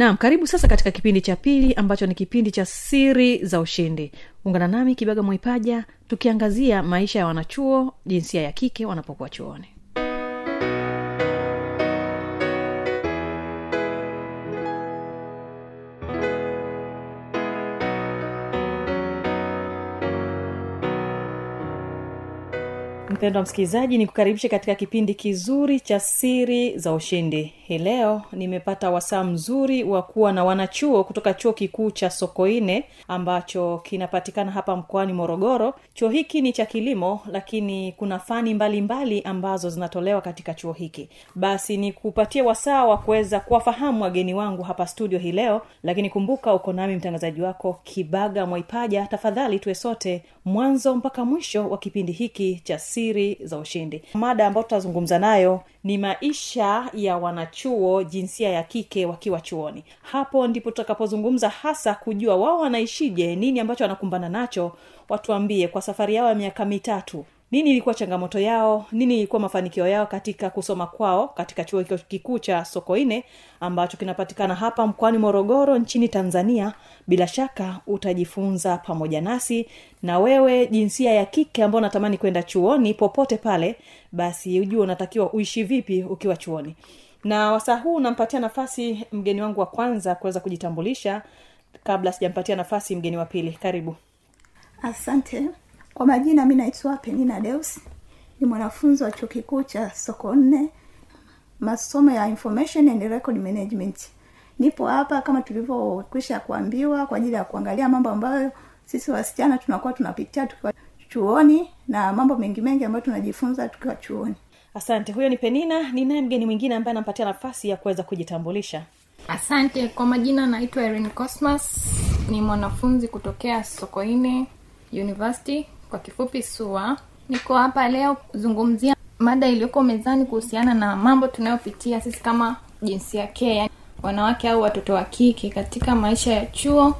naam 0.00 0.16
karibu 0.16 0.46
sasa 0.46 0.68
katika 0.68 0.90
kipindi 0.90 1.20
cha 1.20 1.36
pili 1.36 1.74
ambacho 1.74 2.06
ni 2.06 2.14
kipindi 2.14 2.50
cha 2.50 2.64
siri 2.66 3.44
za 3.44 3.60
ushindi. 3.60 4.12
Ungana 4.44 4.68
nami 4.68 4.94
kibaga 4.94 5.22
mwaipaja 5.22 5.84
tukiangazia 6.08 6.82
maisha 6.82 7.18
ya 7.18 7.26
wanachuo 7.26 7.94
jinsia 8.06 8.42
ya 8.42 8.52
kike 8.52 8.86
wanapokuwa 8.86 9.28
chuoni. 9.28 9.66
Mpendwa 23.10 23.42
msikilizaji 23.42 23.98
ni 23.98 24.06
kukaribisha 24.06 24.48
katika 24.48 24.74
kipindi 24.74 25.14
kizuri 25.14 25.80
cha 25.80 26.00
siri 26.00 26.78
za 26.78 26.92
ushindi 26.92 27.54
hii 27.70 27.78
leo 27.78 28.22
nimepata 28.32 28.90
wasaa 28.90 29.24
mzuri 29.24 29.84
wa 29.84 30.02
kuwa 30.02 30.32
na 30.32 30.44
wanachuo 30.44 31.04
kutoka 31.04 31.34
chuo 31.34 31.52
kikuu 31.52 31.90
cha 31.90 32.10
sokoine 32.10 32.84
ambacho 33.08 33.80
kinapatikana 33.84 34.50
hapa 34.52 34.76
mkoani 34.76 35.12
morogoro. 35.12 35.74
Chuo 35.94 36.08
hiki 36.08 36.40
ni 36.42 36.52
cha 36.52 36.66
kilimo 36.66 37.20
lakini 37.26 37.92
kuna 37.92 38.18
fani 38.18 38.54
mbalimbali 38.54 39.00
mbali 39.20 39.22
ambazo 39.22 39.70
zinatolewa 39.70 40.20
katika 40.20 40.54
chuo 40.54 40.72
hiki. 40.72 41.08
Basi 41.34 41.76
ni 41.76 41.92
kupatia 41.92 42.44
wasaa 42.44 42.84
wa 42.84 42.98
kuweza 42.98 43.40
kuwafahamu 43.40 44.02
wageni 44.02 44.34
wangu 44.34 44.62
hapa 44.62 44.86
studio 44.86 45.18
hii 45.18 45.32
leo 45.32 45.62
lakini 45.82 46.10
kumbuka 46.10 46.54
uko 46.54 46.72
nami 46.72 46.96
mtangazaji 46.96 47.42
wako 47.42 47.80
kibaga 47.84 48.46
mwaipaja. 48.46 49.06
Tafadhali 49.06 49.58
tuwe 49.58 49.74
sote 49.74 50.22
mwanzo 50.44 50.94
mpaka 50.94 51.24
mwisho 51.24 51.68
wa 51.68 51.78
kipindi 51.78 52.12
hiki 52.12 52.60
cha 52.64 52.78
siri 52.78 53.38
za 53.42 53.58
ushindi. 53.58 54.02
Mada 54.14 54.46
ambayo 54.46 54.62
tutazungumza 54.62 55.18
nayo 55.18 55.60
ni 55.84 55.98
maisha 55.98 56.90
ya 56.94 57.16
wanachuo 57.16 58.02
jinsia 58.04 58.50
ya 58.50 58.62
kike 58.62 59.06
wakiwa 59.06 59.40
chuoni. 59.40 59.84
Hapo 60.02 60.46
ndipo 60.46 60.70
tutakapozungumza 60.70 61.48
hasa 61.48 61.94
kujua 61.94 62.36
wao 62.36 62.58
wanaishije 62.60 63.36
nini 63.36 63.60
ambacho 63.60 63.84
wanakumbana 63.84 64.28
nacho. 64.28 64.72
Watuambie 65.08 65.68
kwa 65.68 65.82
safari 65.82 66.14
yao 66.14 66.28
ya 66.28 66.34
miaka 66.34 66.64
mitatu 66.64 67.24
nini 67.50 67.70
ilikuwa 67.70 67.94
changamoto 67.94 68.38
yao? 68.38 68.86
Nini 68.92 69.16
ilikuwa 69.18 69.40
mafanikio 69.40 69.86
yao 69.88 70.06
katika 70.06 70.50
kusoma 70.50 70.86
kwao 70.86 71.28
katika 71.28 71.64
chuo 71.64 71.84
kikuu 71.84 72.38
cha 72.38 72.64
sokoine 72.64 73.24
ambacho 73.60 73.96
kinapatikana 73.96 74.54
hapa 74.54 74.86
mkoani 74.86 75.18
morogoro 75.18 75.78
nchini 75.78 76.08
tanzania? 76.08 76.72
Bila 77.06 77.26
shaka 77.26 77.80
utajifunza 77.86 78.76
pamoja 78.78 79.20
nasi. 79.20 79.66
Na 80.02 80.18
wewe 80.18 80.66
jinsia 80.66 81.12
ya 81.14 81.24
kike 81.26 81.64
ambao 81.64 81.78
unatamani 81.78 82.18
kwenda 82.18 82.42
chuoni 82.42 82.94
popote 82.94 83.36
pale 83.36 83.76
basi 84.12 84.60
ujue 84.60 84.80
unatakiwa 84.80 85.32
uishi 85.32 85.62
vipi 85.62 86.02
ukiwa 86.02 86.36
chuoni. 86.36 86.76
Na 87.24 87.52
wasaa 87.52 87.76
huu 87.76 87.94
unampatia 87.94 88.40
nafasi 88.40 89.04
mgeni 89.12 89.42
wangu 89.42 89.60
wa 89.60 89.66
kwanza 89.66 90.14
kuweza 90.14 90.40
kujitambulisha 90.40 91.22
kabla 91.84 92.12
sijampatia 92.12 92.56
nafasi 92.56 92.96
mgeni 92.96 93.16
wa 93.16 93.24
pili. 93.24 93.52
Karibu. 93.52 93.96
Asante 94.82 95.48
kwa 95.94 96.06
majina 96.06 96.46
mi 96.46 96.54
naitwa 96.54 96.96
penina 96.96 97.40
deus 97.40 97.80
ni 98.40 98.46
mwanafunzi 98.46 99.04
wa 99.04 99.12
chuo 99.12 99.28
kikuu 99.28 99.62
cha 99.62 99.90
soko 99.90 100.34
nne. 100.34 100.68
Masomo 101.60 102.10
ya 102.10 102.28
information 102.28 102.88
and 102.88 103.02
record 103.02 103.36
management. 103.38 104.08
Nipo 104.58 104.86
hapa 104.86 105.22
kama 105.22 105.42
tulivyokwisha 105.42 106.40
kuambiwa 106.40 107.06
kwa 107.06 107.16
ajili 107.16 107.32
ya 107.34 107.44
kuangalia 107.44 107.88
mambo 107.88 108.10
ambayo 108.10 108.52
sisi 108.84 109.10
wasichana 109.10 109.58
tunakuwa 109.58 109.92
tunapitia 109.92 110.46
tukiwa 110.46 110.72
chuoni 111.08 111.70
na 111.88 112.12
mambo 112.12 112.36
mengi 112.36 112.60
mengi 112.60 112.84
ambayo 112.84 113.04
tunajifunza 113.04 113.68
tukiwa 113.68 113.94
chuoni. 113.96 114.34
Asante. 114.74 115.12
Huyo 115.12 115.28
ni 115.28 115.36
penina. 115.36 115.92
Ninaye 115.92 116.22
mgeni 116.22 116.46
mwingine 116.46 116.74
ambaye 116.74 116.90
anampatia 116.90 117.24
nafasi 117.24 117.68
ya 117.68 117.76
kuweza 117.76 118.02
kujitambulisha. 118.02 118.82
Asante. 119.28 119.88
Kwa 119.88 120.06
majina 120.06 120.46
naitwa 120.46 120.82
erin 120.82 121.10
cosmas. 121.10 121.76
Ni 122.30 122.40
mwanafunzi 122.42 123.08
kutokea 123.08 123.64
sokoine 123.64 124.46
university 124.92 125.66
kwa 125.90 125.98
kifupi 125.98 126.42
sua 126.42 126.96
niko 127.28 127.54
hapa 127.54 127.88
leo 127.88 128.14
kuzungumzia 128.14 128.96
mada 129.18 129.48
iliyoko 129.48 129.82
mezani 129.82 130.24
kuhusiana 130.24 130.74
na 130.74 130.96
mambo 130.96 131.26
tunayopitia 131.28 132.00
sisi 132.00 132.20
kama 132.22 132.56
jinsia 132.82 133.26
ke 133.26 133.56
yani 133.56 133.70
wanawake 134.02 134.48
au 134.48 134.60
watoto 134.62 134.94
wa 134.94 135.04
kike 135.04 135.50
katika 135.50 135.94
maisha 135.94 136.32
ya 136.32 136.46
chuo 136.46 136.94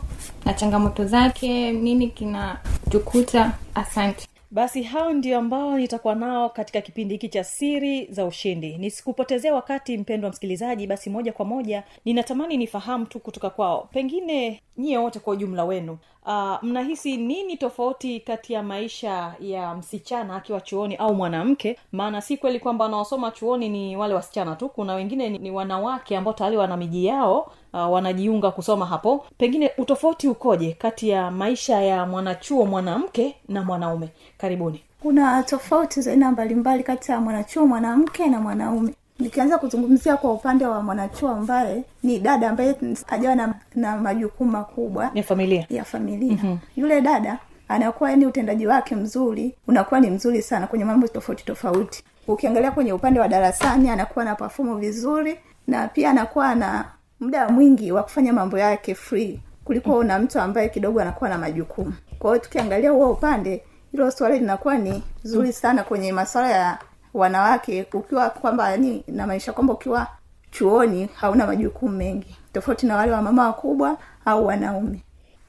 na 0.45 0.55
changamoto 0.55 1.05
zake 1.05 1.73
nini 1.73 2.09
kinatukuta. 2.09 3.53
Asante. 3.75 4.27
Basi 4.51 4.83
hao 4.83 5.13
ndio 5.13 5.39
ambao 5.39 5.79
nitakuwa 5.79 6.15
nao 6.15 6.49
katika 6.49 6.81
kipindi 6.81 7.15
hiki 7.15 7.29
cha 7.29 7.45
siri 7.45 8.07
za 8.07 8.25
ushindi. 8.27 8.79
Nisikupotezea 8.79 9.55
wakati 9.55 9.99
mpendwa 9.99 10.31
msikilizaji 10.31 10.87
basi 10.87 11.11
moja 11.11 11.33
kwa 11.33 11.45
moja 11.45 11.83
ninatamani 12.05 12.57
nifahamu 12.57 13.07
tu 13.07 13.19
kutoka 13.21 13.51
kwao. 13.51 13.89
Pengine 13.93 14.63
nyie 14.79 14.99
wote 14.99 15.19
kwa 15.19 15.33
ujumla 15.33 15.65
wenu 15.65 15.99
uh, 16.27 16.63
mnahisi 16.63 17.17
nini 17.17 17.57
tofauti 17.57 18.21
kati 18.21 18.53
ya 18.53 18.63
maisha 18.63 19.35
ya 19.41 19.75
msichana 19.75 20.37
akiwa 20.37 20.61
chuoni 20.61 20.97
au 20.97 21.15
mwanamke? 21.15 21.79
Maana 21.93 22.21
si 22.21 22.37
kweli 22.37 22.61
kwamba 22.61 22.85
wanaosoma 22.85 23.31
chuoni 23.31 23.69
ni 23.69 23.97
wale 23.97 24.15
wasichana 24.15 24.57
tu 24.57 24.69
kuna 24.69 24.95
wengine 24.95 25.29
ni, 25.31 25.39
ni 25.39 25.51
wanawake 25.51 26.17
ambao 26.17 26.33
tayari 26.35 26.57
wana 26.57 26.77
miji 26.77 27.07
yao 27.07 27.53
uh, 27.73 27.93
wanajiunga 27.93 28.51
kusoma 28.51 28.87
hapo. 28.87 29.27
Pengine 29.39 29.71
utofauti 29.79 30.29
ukoje 30.29 30.73
kati 30.73 31.09
ya 31.09 31.31
maisha 31.31 31.81
ya 31.83 32.07
mwanachuo 32.07 32.67
mwanamke 32.67 33.37
na 33.49 33.63
mwanaume? 33.63 34.09
Karibuni. 34.39 34.81
Kuna 35.03 35.43
tofauti 35.43 36.01
za 36.03 36.11
aina 36.11 36.31
mbalimbali 36.33 36.83
kati 36.83 37.13
ya 37.13 37.21
mwanachuo 37.21 37.67
mwanamke 37.67 38.27
na 38.27 38.41
mwanaume 38.41 38.95
nikianza 39.21 39.59
kuzungumzia 39.59 40.17
kwa 40.17 40.33
upande 40.33 40.67
wa 40.67 40.83
mwanachuo 40.83 41.29
ambaye 41.31 41.85
ni 42.03 42.19
dada 42.19 42.51
ambaye 42.51 42.77
hajawa 43.07 43.35
na, 43.35 43.55
na 43.75 43.97
majukumu 43.97 44.51
makubwa. 44.51 45.11
Ya 45.15 45.23
familia. 45.23 45.67
Ya 45.71 45.85
familia. 45.85 46.33
Mm-hmm. 46.33 46.59
yule 46.77 47.01
dada 47.01 47.39
anakuwa 47.69 48.11
yani 48.11 48.27
utendaji 48.27 48.67
wake 48.67 48.97
mzuri 48.97 49.55
unakuwa 49.69 50.01
ni 50.01 50.11
mzuri 50.11 50.43
sana 50.43 50.67
kwenye 50.67 50.85
mambo 50.85 51.09
tofauti 51.09 51.45
tofauti. 51.45 52.05
Ukiangalia 52.29 52.71
kwenye 52.71 52.93
upande 52.93 53.21
wa 53.21 53.29
darasani 53.29 53.91
anakuwa 53.91 54.25
na 54.25 54.35
pafumu 54.35 54.77
vizuri 54.77 55.39
na 55.67 55.89
pia 55.89 56.11
anakuwa 56.11 56.55
na 56.55 56.85
muda 57.21 57.49
mwingi 57.49 57.93
wa 57.93 58.03
kufanya 58.03 58.33
mambo 58.33 58.59
yake 58.59 58.95
free 58.95 59.41
kuliko 59.65 59.99
una 59.99 60.19
mtu 60.19 60.41
ambaye 60.41 60.69
kidogo 60.69 61.01
anakuwa 61.01 61.31
na 61.31 61.39
majukumu. 61.39 61.95
Kwa 62.19 62.31
hiyo 62.31 62.45
tukiangalia 62.45 62.91
huo 62.91 63.11
upande 63.13 63.63
hilo 63.93 64.11
swali 64.11 64.39
linakuwa 64.39 64.79
ni 64.79 65.03
zuri 65.23 65.53
sana 65.53 65.83
kwenye 65.83 66.13
masuala 66.13 66.51
ya 66.51 66.79
wanawake 67.15 67.87
ukiwa 67.93 68.31
kwamba 68.31 68.71
yani 68.71 69.05
namaanisha 69.09 69.53
kwamba 69.53 69.73
ukiwa 69.75 70.07
chuoni 70.51 71.09
hauna 71.15 71.47
majukumu 71.47 71.97
mengi 71.97 72.37
tofauti 72.53 72.87
na 72.87 72.97
wale 72.97 73.13
wamama 73.13 73.47
wakubwa 73.47 73.97
au 74.25 74.47
wanaume 74.47 75.03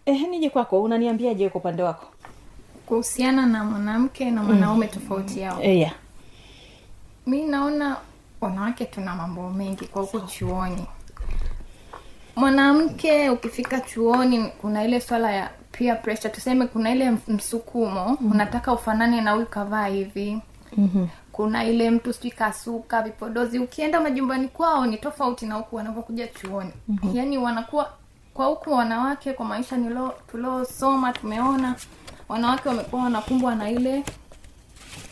eh, 0.06 0.28
nije 0.30 0.50
kwako 0.50 0.84
unaniambiaje 0.84 1.50
kwa 1.50 1.62
upande 1.62 1.84
wako 1.84 2.06
kuhusiana 2.86 3.46
na 3.46 3.64
mwanamke 3.64 4.32
na 4.32 4.44
mwanaume 4.44 4.86
mm. 4.86 4.92
tofauti 4.94 5.40
yao 5.40 5.62
eh, 5.62 5.78
yeah. 5.80 5.94
mi 7.28 7.46
naona 7.46 7.98
wanawake 8.42 8.86
tuna 8.86 9.16
mambo 9.16 9.50
mengi 9.50 9.86
kwa 9.88 10.02
huku 10.02 10.20
chuoni 10.20 10.88
mwanamke 12.36 13.30
ukifika 13.30 13.80
chuoni 13.82 14.46
kuna 14.62 14.84
ile 14.84 15.02
swala 15.02 15.32
ya 15.32 15.50
peer 15.72 16.02
pressure 16.02 16.30
tuseme 16.30 16.68
kuna 16.68 16.92
ile 16.92 17.12
msukumo 17.28 18.06
mm-hmm. 18.10 18.32
unataka 18.32 18.74
ufanane 18.74 19.22
na 19.22 19.32
huyu 19.32 19.46
kavaa 19.46 19.86
hivi 19.88 20.42
mm-hmm. 20.78 21.08
Kuna 21.42 21.64
ile 21.66 21.92
mtu 21.92 22.14
sijui 22.14 22.32
kasuka 22.32 23.02
vipodozi 23.02 23.60
ukienda 23.60 24.02
majumbani 24.02 24.48
kwao 24.48 24.86
ni 24.86 24.98
tofauti 24.98 25.46
na 25.46 25.56
huku 25.56 25.76
wanavyokuja 25.76 26.28
chuoni. 26.28 26.72
Mm-hmm. 26.88 27.16
yaani 27.16 27.38
wanakuwa 27.38 27.94
kwa 28.34 28.46
huku 28.46 28.72
wanawake 28.72 29.34
kwa 29.34 29.46
maisha 29.46 29.78
nilo 29.78 30.14
tuliosoma 30.32 31.14
tumeona 31.14 31.76
wanawake 32.30 32.70
wamekuwa 32.70 33.04
wanakumbwa 33.04 33.56
na 33.56 33.70
ile 33.72 34.04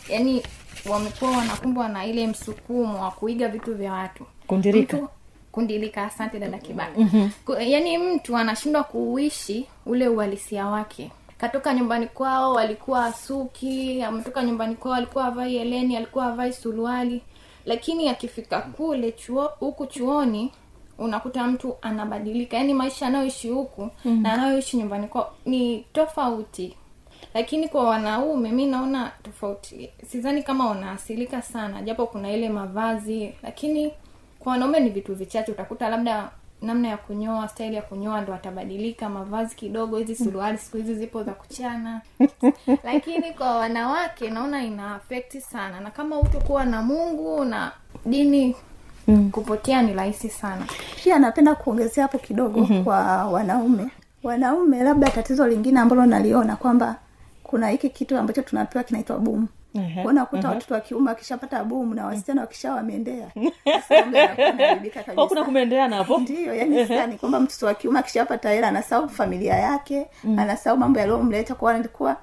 yaani 0.08 0.42
wamekuwa 0.90 1.30
wanakumbwa 1.30 1.88
na 1.88 2.06
ile 2.06 2.26
msukumo 2.26 3.02
wa 3.02 3.10
kuiga 3.10 3.48
vitu 3.48 3.74
vya 3.74 3.92
watu. 3.92 4.26
Kundirika 4.46 4.96
mtu, 4.96 5.08
kundilika 5.52 6.04
asante 6.04 6.38
dada 6.38 6.58
kibaka 6.58 7.00
mm-hmm. 7.00 7.30
yaani 7.60 7.98
mtu 7.98 8.36
anashindwa 8.36 8.84
kuuishi 8.84 9.66
ule 9.86 10.08
uhalisia 10.08 10.66
wake 10.66 11.10
katoka 11.40 11.74
nyumbani 11.74 12.06
kwao 12.06 12.52
walikuwa 12.52 13.04
asuki 13.04 14.02
ametoka 14.02 14.42
nyumbani 14.44 14.76
kwao 14.76 14.94
alikuwa 14.94 15.24
avai 15.24 15.56
eleni 15.56 15.96
alikuwa 15.96 16.26
avai 16.26 16.52
suruali. 16.52 17.22
Lakini 17.66 18.08
akifika 18.08 18.60
kule 18.60 19.12
chuo 19.12 19.44
huku 19.60 19.86
chuoni 19.86 20.52
unakuta 20.98 21.44
mtu 21.46 21.76
anabadilika. 21.82 22.56
Yaani 22.56 22.74
maisha 22.74 23.06
anayoishi 23.06 23.48
huku 23.48 23.82
mm-hmm. 23.82 24.22
na 24.22 24.32
anayoishi 24.32 24.76
nyumbani 24.76 25.06
kwao 25.08 25.32
ni 25.46 25.84
tofauti. 25.92 26.76
Lakini 27.34 27.68
kwa 27.68 27.84
wanaume 27.84 28.52
mi 28.52 28.66
naona 28.66 29.12
tofauti. 29.22 29.90
Sidhani 30.06 30.42
kama 30.42 30.66
wanaasilika 30.68 31.42
sana 31.42 31.82
japo 31.82 32.06
kuna 32.06 32.32
ile 32.32 32.48
mavazi. 32.48 33.34
Lakini 33.42 33.92
kwa 34.38 34.52
wanaume 34.52 34.80
ni 34.80 34.90
vitu 34.90 35.14
vichache 35.14 35.52
utakuta 35.52 35.88
labda 35.88 36.30
namna 36.62 36.88
ya 36.88 36.96
kunyoa 36.96 37.48
staili 37.48 37.76
ya 37.76 37.82
kunyoa 37.82 38.20
ndo 38.20 38.34
atabadilika 38.34 39.08
mavazi 39.08 39.54
kidogo 39.56 39.98
hizi 39.98 40.16
suruali 40.16 40.58
siku 40.58 40.76
hizi 40.76 40.94
zipo 40.94 41.22
za 41.22 41.32
kuchana. 41.32 42.00
Lakini 42.84 43.32
kwa 43.32 43.56
wanawake 43.56 44.30
naona 44.30 44.62
ina 44.64 44.94
afekti 44.94 45.40
sana. 45.40 45.80
Na 45.80 45.90
kama 45.90 46.18
utokuwa 46.20 46.64
na 46.64 46.82
mungu 46.82 47.44
na 47.44 47.72
dini 48.06 48.56
mm. 49.08 49.30
kupotea 49.30 49.82
ni 49.82 49.94
rahisi 49.94 50.28
sana. 50.28 50.66
Pia 51.04 51.18
napenda 51.18 51.54
kuongezea 51.54 52.02
hapo 52.04 52.18
kidogo 52.18 52.60
mm-hmm. 52.60 52.84
kwa 52.84 53.24
wanaume. 53.26 53.88
Wanaume 54.22 54.82
labda 54.82 55.10
tatizo 55.10 55.48
lingine 55.48 55.80
ambalo 55.80 56.06
naliona 56.06 56.56
kwamba 56.56 56.96
kuna 57.42 57.68
hiki 57.68 57.90
kitu 57.90 58.18
ambacho 58.18 58.42
tunapewa 58.42 58.84
kinaitwa 58.84 59.18
bumu 59.18 59.48
Ehe, 59.74 60.02
uh-huh. 60.04 60.46
watoto 60.48 60.74
wa 60.74 60.80
kiume 60.80 61.08
wakishapata 61.08 61.64
bomu 61.64 61.94
na 61.94 62.06
wasichana 62.06 62.40
wakisha 62.40 62.72
wameendea 62.74 63.28
kuna 65.28 65.44
kumeendeana 65.44 65.96
napo 65.96 66.18
ndio 66.18 66.54
yani 66.54 66.86
sani 66.86 67.16
kwamba 67.18 67.40
mtoto 67.40 67.66
wa 67.66 67.74
kiume 67.74 67.98
akishapata 67.98 68.50
hela 68.50 68.68
anasahau 68.68 69.08
familia 69.08 69.54
yake 69.56 70.06
mm. 70.24 70.38
anasahau 70.38 70.78
mambo 70.78 70.98
yaliyomleta. 71.00 71.54
Kwa 71.54 71.74
anakuwa 71.74 72.16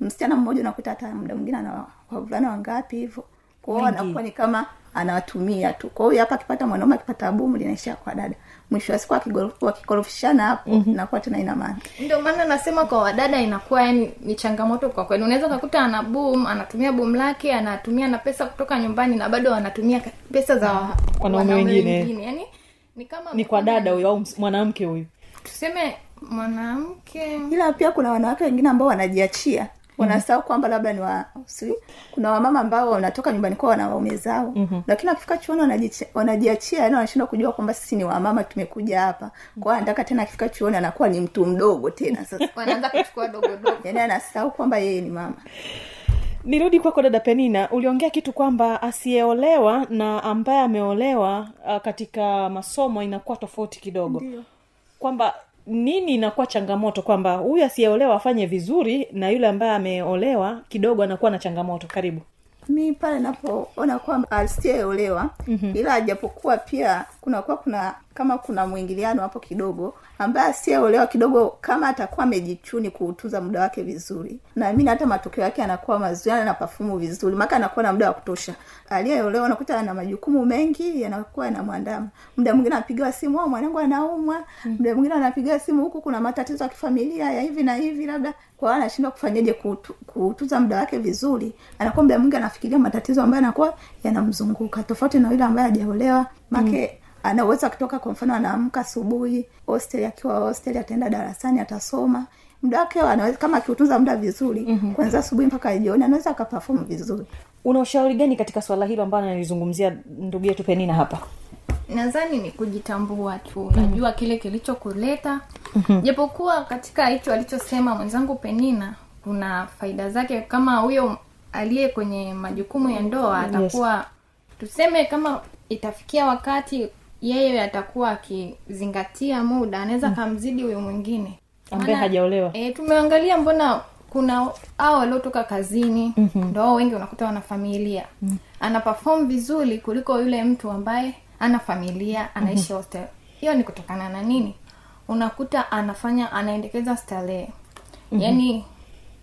msichana 0.00 0.36
mmoja 0.36 0.60
unakuta 0.60 0.90
hata 0.90 1.14
muda 1.14 1.34
mwingine 1.34 1.58
ana 1.58 1.84
wavulana 2.10 2.50
wangapi 2.50 2.96
hivyo. 2.96 3.24
Kwao 3.62 3.86
anakuwa 3.86 4.22
ni 4.22 4.30
kama 4.30 4.66
anawatumia 4.94 5.72
tu. 5.72 5.90
Kwa 5.90 6.10
hiyo 6.10 6.22
hapa 6.22 6.34
akipata 6.34 6.66
mwanaume 6.66 6.94
akipata 6.94 7.32
bumu 7.32 7.56
linaishia 7.56 7.96
kwa 7.96 8.14
dada 8.14 8.36
mwisho 8.70 8.92
wa 8.92 8.98
siku 8.98 9.14
wakikorofishana 9.60 10.46
hapo 10.46 10.70
mm-hmm. 10.70 10.92
inakuwa 10.92 11.20
tena 11.20 11.38
ina 11.38 11.56
maana. 11.56 11.76
Ndio 12.00 12.20
maana 12.20 12.44
nasema 12.44 12.84
kwa 12.86 13.02
wadada 13.02 13.40
inakuwa 13.40 13.82
yani 13.82 14.10
ni 14.20 14.34
changamoto 14.34 14.88
kwa 14.88 15.04
kweli 15.04 15.24
unaweza 15.24 15.46
ukakuta 15.46 15.80
ana 15.80 16.02
boom 16.02 16.46
anatumia 16.46 16.92
boom 16.92 17.14
lake 17.14 17.52
anatumia 17.52 18.08
na 18.08 18.18
pesa 18.18 18.46
kutoka 18.46 18.78
nyumbani 18.78 19.16
na 19.16 19.28
bado 19.28 19.54
anatumia 19.54 20.00
pesa 20.32 20.58
za 20.58 20.88
Wanaume 21.20 21.54
wengine. 21.54 22.22
yani 22.24 22.42
ni 22.96 23.04
kama 23.04 23.30
ni 23.32 23.44
kwa 23.44 23.62
dada 23.62 23.92
huyo 23.92 24.08
au 24.08 24.22
mwanamke 24.38 24.84
huyu? 24.84 25.06
Tuseme 25.44 25.96
mwanamke. 26.30 27.40
Ila 27.50 27.72
pia 27.72 27.90
kuna 27.90 28.10
wanawake 28.12 28.44
wengine 28.44 28.68
ambao 28.68 28.88
wanajiachia 28.88 29.66
wanasahau 29.98 30.42
kwamba 30.42 30.68
labda 30.68 30.92
ni 30.92 31.00
wa 31.00 31.24
si, 31.46 31.74
kuna 32.10 32.30
wamama 32.30 32.60
ambao 32.60 32.90
wanatoka 32.90 33.32
nyumbani 33.32 33.56
kwao 33.56 33.70
wana 33.70 33.88
waume 33.88 34.16
zao. 34.16 34.52
Mm-hmm. 34.56 34.82
lakini 34.86 35.08
wakifika 35.08 35.38
chuoni 35.38 35.90
wanajiachia 36.14 36.82
yani 36.82 36.94
wanashindwa 36.94 37.26
kujua 37.28 37.52
kwamba 37.52 37.74
sisi 37.74 37.96
ni 37.96 38.04
wamama 38.04 38.44
tumekuja 38.44 39.00
hapa. 39.00 39.30
Kwao 39.60 39.76
anataka 39.76 40.04
tena 40.04 40.22
akifika 40.22 40.48
chuoni 40.48 40.76
anakuwa 40.76 41.08
ni 41.08 41.20
mtu 41.20 41.46
mdogo 41.46 41.90
tena 41.90 42.24
sasa. 42.24 42.48
Wanaanza 42.56 42.88
kuchukua 42.90 43.28
dogodogo 43.28 43.76
yani 43.84 44.00
anasahau 44.00 44.50
kwamba 44.50 44.78
yeye 44.78 45.00
ni 45.00 45.10
mama. 45.10 45.34
Nirudi 46.44 46.80
kwako 46.80 47.02
dada 47.02 47.20
penina 47.20 47.70
uliongea 47.70 48.10
kitu 48.10 48.32
kwamba 48.32 48.82
asiyeolewa 48.82 49.86
na 49.90 50.22
ambaye 50.22 50.60
ameolewa 50.60 51.48
uh, 51.66 51.76
katika 51.82 52.48
masomo 52.48 53.02
inakuwa 53.02 53.36
tofauti 53.36 53.80
kidogo. 53.80 54.20
Ndiyo 54.20 54.42
kwamba 54.98 55.34
nini 55.66 56.14
inakuwa 56.14 56.46
changamoto 56.46 57.02
kwamba 57.02 57.34
huyu 57.36 57.64
asiyeolewa 57.64 58.16
afanye 58.16 58.46
vizuri 58.46 59.08
na 59.12 59.30
yule 59.30 59.46
ambaye 59.46 59.72
ameolewa 59.72 60.60
kidogo 60.68 61.02
anakuwa 61.02 61.30
na 61.30 61.38
changamoto 61.38 61.86
karibu 61.86 62.20
mi 62.68 62.92
pale 62.92 63.20
napoona 63.20 63.98
kwamba 63.98 64.30
asiyeolewa 64.30 65.30
mm-hmm. 65.46 65.76
ila 65.76 66.00
japokuwa 66.00 66.56
pia 66.56 67.04
kunakuwa 67.26 67.56
kuna 67.56 67.94
kama 68.14 68.38
kuna 68.38 68.66
mwingiliano 68.66 69.22
hapo 69.22 69.40
kidogo 69.40 69.94
ambaye 70.18 70.48
asiyeolewa 70.50 71.06
kidogo 71.06 71.56
kama 71.60 71.88
atakuwa 71.88 72.24
amejichuni 72.26 72.90
kuutuza 72.90 73.40
muda 73.40 73.60
wake 73.60 73.82
vizuri. 73.82 74.40
Naamini 74.56 74.88
hata 74.88 75.06
matokeo 75.06 75.44
yake 75.44 75.62
anakuwa 75.62 75.98
mazuri 75.98 76.44
na 76.44 76.54
pafumu 76.54 76.98
vizuri. 76.98 77.36
Maka 77.36 77.56
anakuwa 77.56 77.82
na 77.82 77.92
muda 77.92 78.08
wa 78.08 78.14
kutosha. 78.14 78.54
Aliyeolewa 78.90 79.46
anakuta 79.46 79.78
ana 79.78 79.94
majukumu 79.94 80.46
mengi 80.46 81.02
yanakuwa 81.02 81.46
yanamwandama. 81.46 82.08
Muda 82.36 82.54
mwingine 82.54 82.74
anapigiwa 82.76 83.12
simu 83.12 83.40
au 83.40 83.48
mwanangu 83.48 83.78
anaumwa. 83.78 84.44
Muda 84.64 84.92
mwingine 84.94 85.14
anapigiwa 85.14 85.58
simu 85.58 85.82
huku 85.82 86.00
kuna 86.02 86.20
matatizo 86.20 86.64
ya 86.64 86.70
kifamilia 86.70 87.32
ya 87.32 87.42
hivi 87.42 87.62
na 87.62 87.74
hivi 87.74 88.06
labda. 88.06 88.34
Kwa 88.56 88.74
anashindwa 88.76 89.10
kufanyaje 89.12 89.52
kuutu, 89.52 89.94
kuutuza 90.06 90.60
muda 90.60 90.76
wake 90.76 90.98
vizuri. 90.98 91.54
Anakuwa 91.78 92.02
muda 92.02 92.18
mwingi 92.18 92.36
anafikiria 92.36 92.78
matatizo 92.78 93.22
ambayo 93.22 93.38
anakuwa 93.42 93.74
yanamzunguka. 94.04 94.82
Tofauti 94.82 95.18
na 95.18 95.30
yule 95.30 95.44
ambaye 95.44 95.68
hajaolewa 95.68 96.26
make 96.50 96.90
mm 96.92 97.06
anaweza 97.26 97.70
kutoka 97.70 97.98
kwa 97.98 98.12
mfano 98.12 98.34
anaamka 98.34 98.80
asubuhi 98.80 99.46
hostel 99.66 100.04
akiwa 100.04 100.38
hostel 100.38 100.76
ataenda 100.78 101.10
darasani 101.10 101.60
atasoma. 101.60 102.26
Muda 102.62 102.80
wake 102.80 103.00
anaweza 103.00 103.36
kama 103.38 103.56
akiutunza 103.56 103.98
muda 103.98 104.16
vizuri 104.16 104.60
mm-hmm. 104.68 104.94
kwanzia 104.94 105.20
asubuhi 105.20 105.46
mpaka 105.46 105.78
jioni 105.78 106.04
anaweza 106.04 106.30
akapafomu 106.30 106.84
vizuri. 106.84 107.26
Una 107.64 107.80
ushauri 107.80 108.14
gani 108.14 108.36
katika 108.36 108.62
swala 108.62 108.86
hilo 108.86 109.02
ambalo 109.02 109.26
analizungumzia 109.26 109.96
ndugu 110.18 110.46
yetu 110.46 110.64
penina 110.64 110.94
hapa? 110.94 111.18
Nadhani 111.94 112.38
ni 112.38 112.50
kujitambua 112.50 113.38
tu. 113.38 113.66
Unajua 113.66 114.12
kile 114.12 114.36
kilichokuleta. 114.38 115.40
Japokuwa 116.02 116.64
katika 116.64 117.06
hicho 117.06 117.32
alichosema 117.32 117.94
mwenzangu 117.94 118.34
penina 118.34 118.94
kuna 119.24 119.66
faida 119.66 120.10
zake. 120.10 120.40
Kama 120.40 120.76
huyo 120.76 121.18
aliye 121.52 121.88
kwenye 121.88 122.34
majukumu 122.34 122.90
ya 122.90 123.00
ndoa 123.00 123.40
atakuwa 123.40 124.04
tuseme 124.60 125.04
kama 125.04 125.40
itafikia 125.68 126.26
wakati 126.26 126.88
yeye 127.22 127.60
atakuwa 127.62 128.10
akizingatia 128.10 129.44
muda 129.44 129.80
anaweza 129.82 130.10
kamzidi 130.10 130.62
huyo 130.62 130.80
mwingine. 130.80 131.38
Ambaye 131.70 131.94
hajaolewa. 131.94 132.50
e, 132.52 132.70
tumeangalia 132.72 133.38
mbona 133.38 133.80
kuna 134.10 134.48
hao 134.78 134.98
waliotoka 134.98 135.44
kazini 135.44 136.12
mm-hmm. 136.16 136.44
ndo 136.50 136.62
ao 136.62 136.74
wengi 136.74 136.94
unakuta 136.94 137.24
wana 137.26 137.40
familia. 137.40 138.04
Mm-hmm. 138.22 138.38
ana 138.60 138.80
perform 138.80 139.26
vizuri 139.28 139.78
kuliko 139.78 140.20
yule 140.20 140.44
mtu 140.44 140.70
ambaye 140.70 141.14
ana 141.40 141.58
familia 141.58 142.34
anaishi 142.34 142.60
mm-hmm. 142.62 142.76
hostel. 142.76 143.04
Hiyo 143.40 143.54
ni 143.54 143.64
kutokana 143.64 144.08
na 144.08 144.22
nini? 144.22 144.54
Unakuta 145.08 145.72
anafanya 145.72 146.32
anaendekeza 146.32 146.96
starehe. 146.96 147.48
Mm-hmm. 148.12 148.20
yaani 148.20 148.64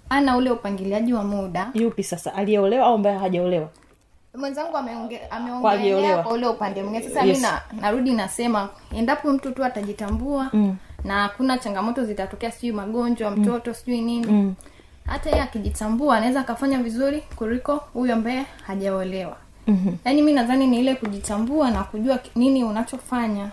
ana 0.09 0.37
ule 0.37 0.51
upangiliaji 0.51 1.13
wa 1.13 1.23
muda. 1.23 1.71
Yupi 1.73 2.03
sasa? 2.03 2.33
Aliyeolewa 2.35 2.85
au 2.87 2.95
ambaye 2.95 3.17
hajaolewa 3.17 3.69
mwenzangu 4.37 4.77
ameonge- 4.77 5.19
ameongelea 5.29 6.17
kwa 6.23 6.31
ule 6.33 6.47
upande 6.47 6.83
mwingine 6.83 7.03
sasa 7.09 7.21
Yes. 7.25 7.37
mi 7.37 7.43
na, 7.43 7.61
narudi 7.81 8.11
nasema 8.13 8.69
endapo 8.95 9.31
mtu 9.31 9.51
tu 9.51 9.63
atajitambua 9.65 10.49
mm. 10.53 10.75
na 11.03 11.21
hakuna 11.21 11.57
changamoto 11.57 12.05
zitatokea 12.05 12.51
sijui 12.51 12.75
magonjwa 12.75 13.31
mtoto 13.31 13.73
sijui 13.73 14.01
nini 14.01 14.27
mm. 14.31 14.55
hata 15.05 15.29
yeye 15.29 15.41
akijitambua 15.41 16.17
anaweza 16.17 16.39
akafanya 16.39 16.77
vizuri 16.83 17.23
kuliko 17.35 17.75
huyu 17.93 18.13
ambaye 18.13 18.45
hajaolewa 18.67 19.37
mm-hmm. 19.67 19.97
yaani 20.05 20.21
mi 20.21 20.33
nadhani 20.33 20.67
ni 20.67 20.79
ile 20.79 20.95
kujitambua 20.95 21.71
na 21.71 21.83
kujua 21.83 22.19
nini 22.35 22.63
unachofanya 22.63 23.49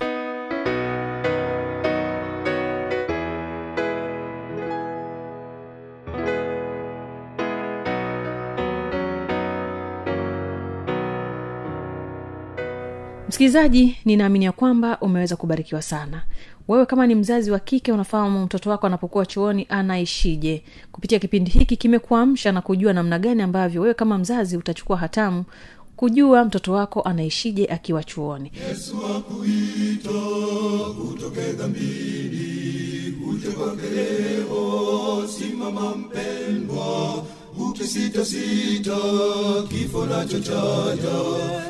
msikilizaji 13.41 13.97
ninaamini 14.05 14.45
ya 14.45 14.53
kwamba 14.53 14.99
umeweza 15.01 15.37
kubarikiwa 15.37 15.83
sana. 15.83 16.23
Wewe 16.69 16.87
kama 16.87 17.07
ni 17.07 17.15
mzazi 17.15 17.51
wa 17.51 17.59
kike 17.59 17.93
unafahamu 17.93 18.45
mtoto 18.45 18.71
wako 18.71 18.87
anapokuwa 18.87 19.27
chuoni 19.27 19.67
anaishije. 19.69 20.63
Kupitia 20.93 21.19
kipindi 21.19 21.51
hiki 21.51 21.77
kimekuamsha 21.77 22.53
na 22.53 22.61
kujua 22.63 22.93
namna 22.93 23.19
gani 23.19 23.43
ambavyo 23.43 23.83
wewe 23.83 23.95
kama 23.95 24.19
mzazi 24.19 24.57
utachukua 24.57 24.97
hatamu 24.97 25.45
kujua 25.97 26.45
mtoto 26.45 26.73
wako 26.73 27.03
anaishije 27.03 27.67
akiwa 27.67 28.05
chuoni 28.05 28.53
yesu 28.69 28.97
akuita 29.17 30.11
utoke 31.13 31.53
dhambini 31.53 33.15
uje 33.31 33.49
kwake 33.51 33.89
simama 35.39 35.95
mpendwa 35.97 37.25
ukisitasita 37.59 38.97
kifo 39.69 40.07
nacho 40.07 40.41
chaja 40.41 41.70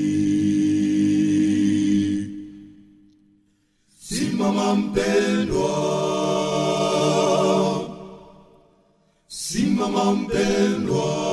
mama 4.51 4.75
mpendwa, 4.75 5.71
simama 9.27 10.11
mpendwa. 10.13 11.30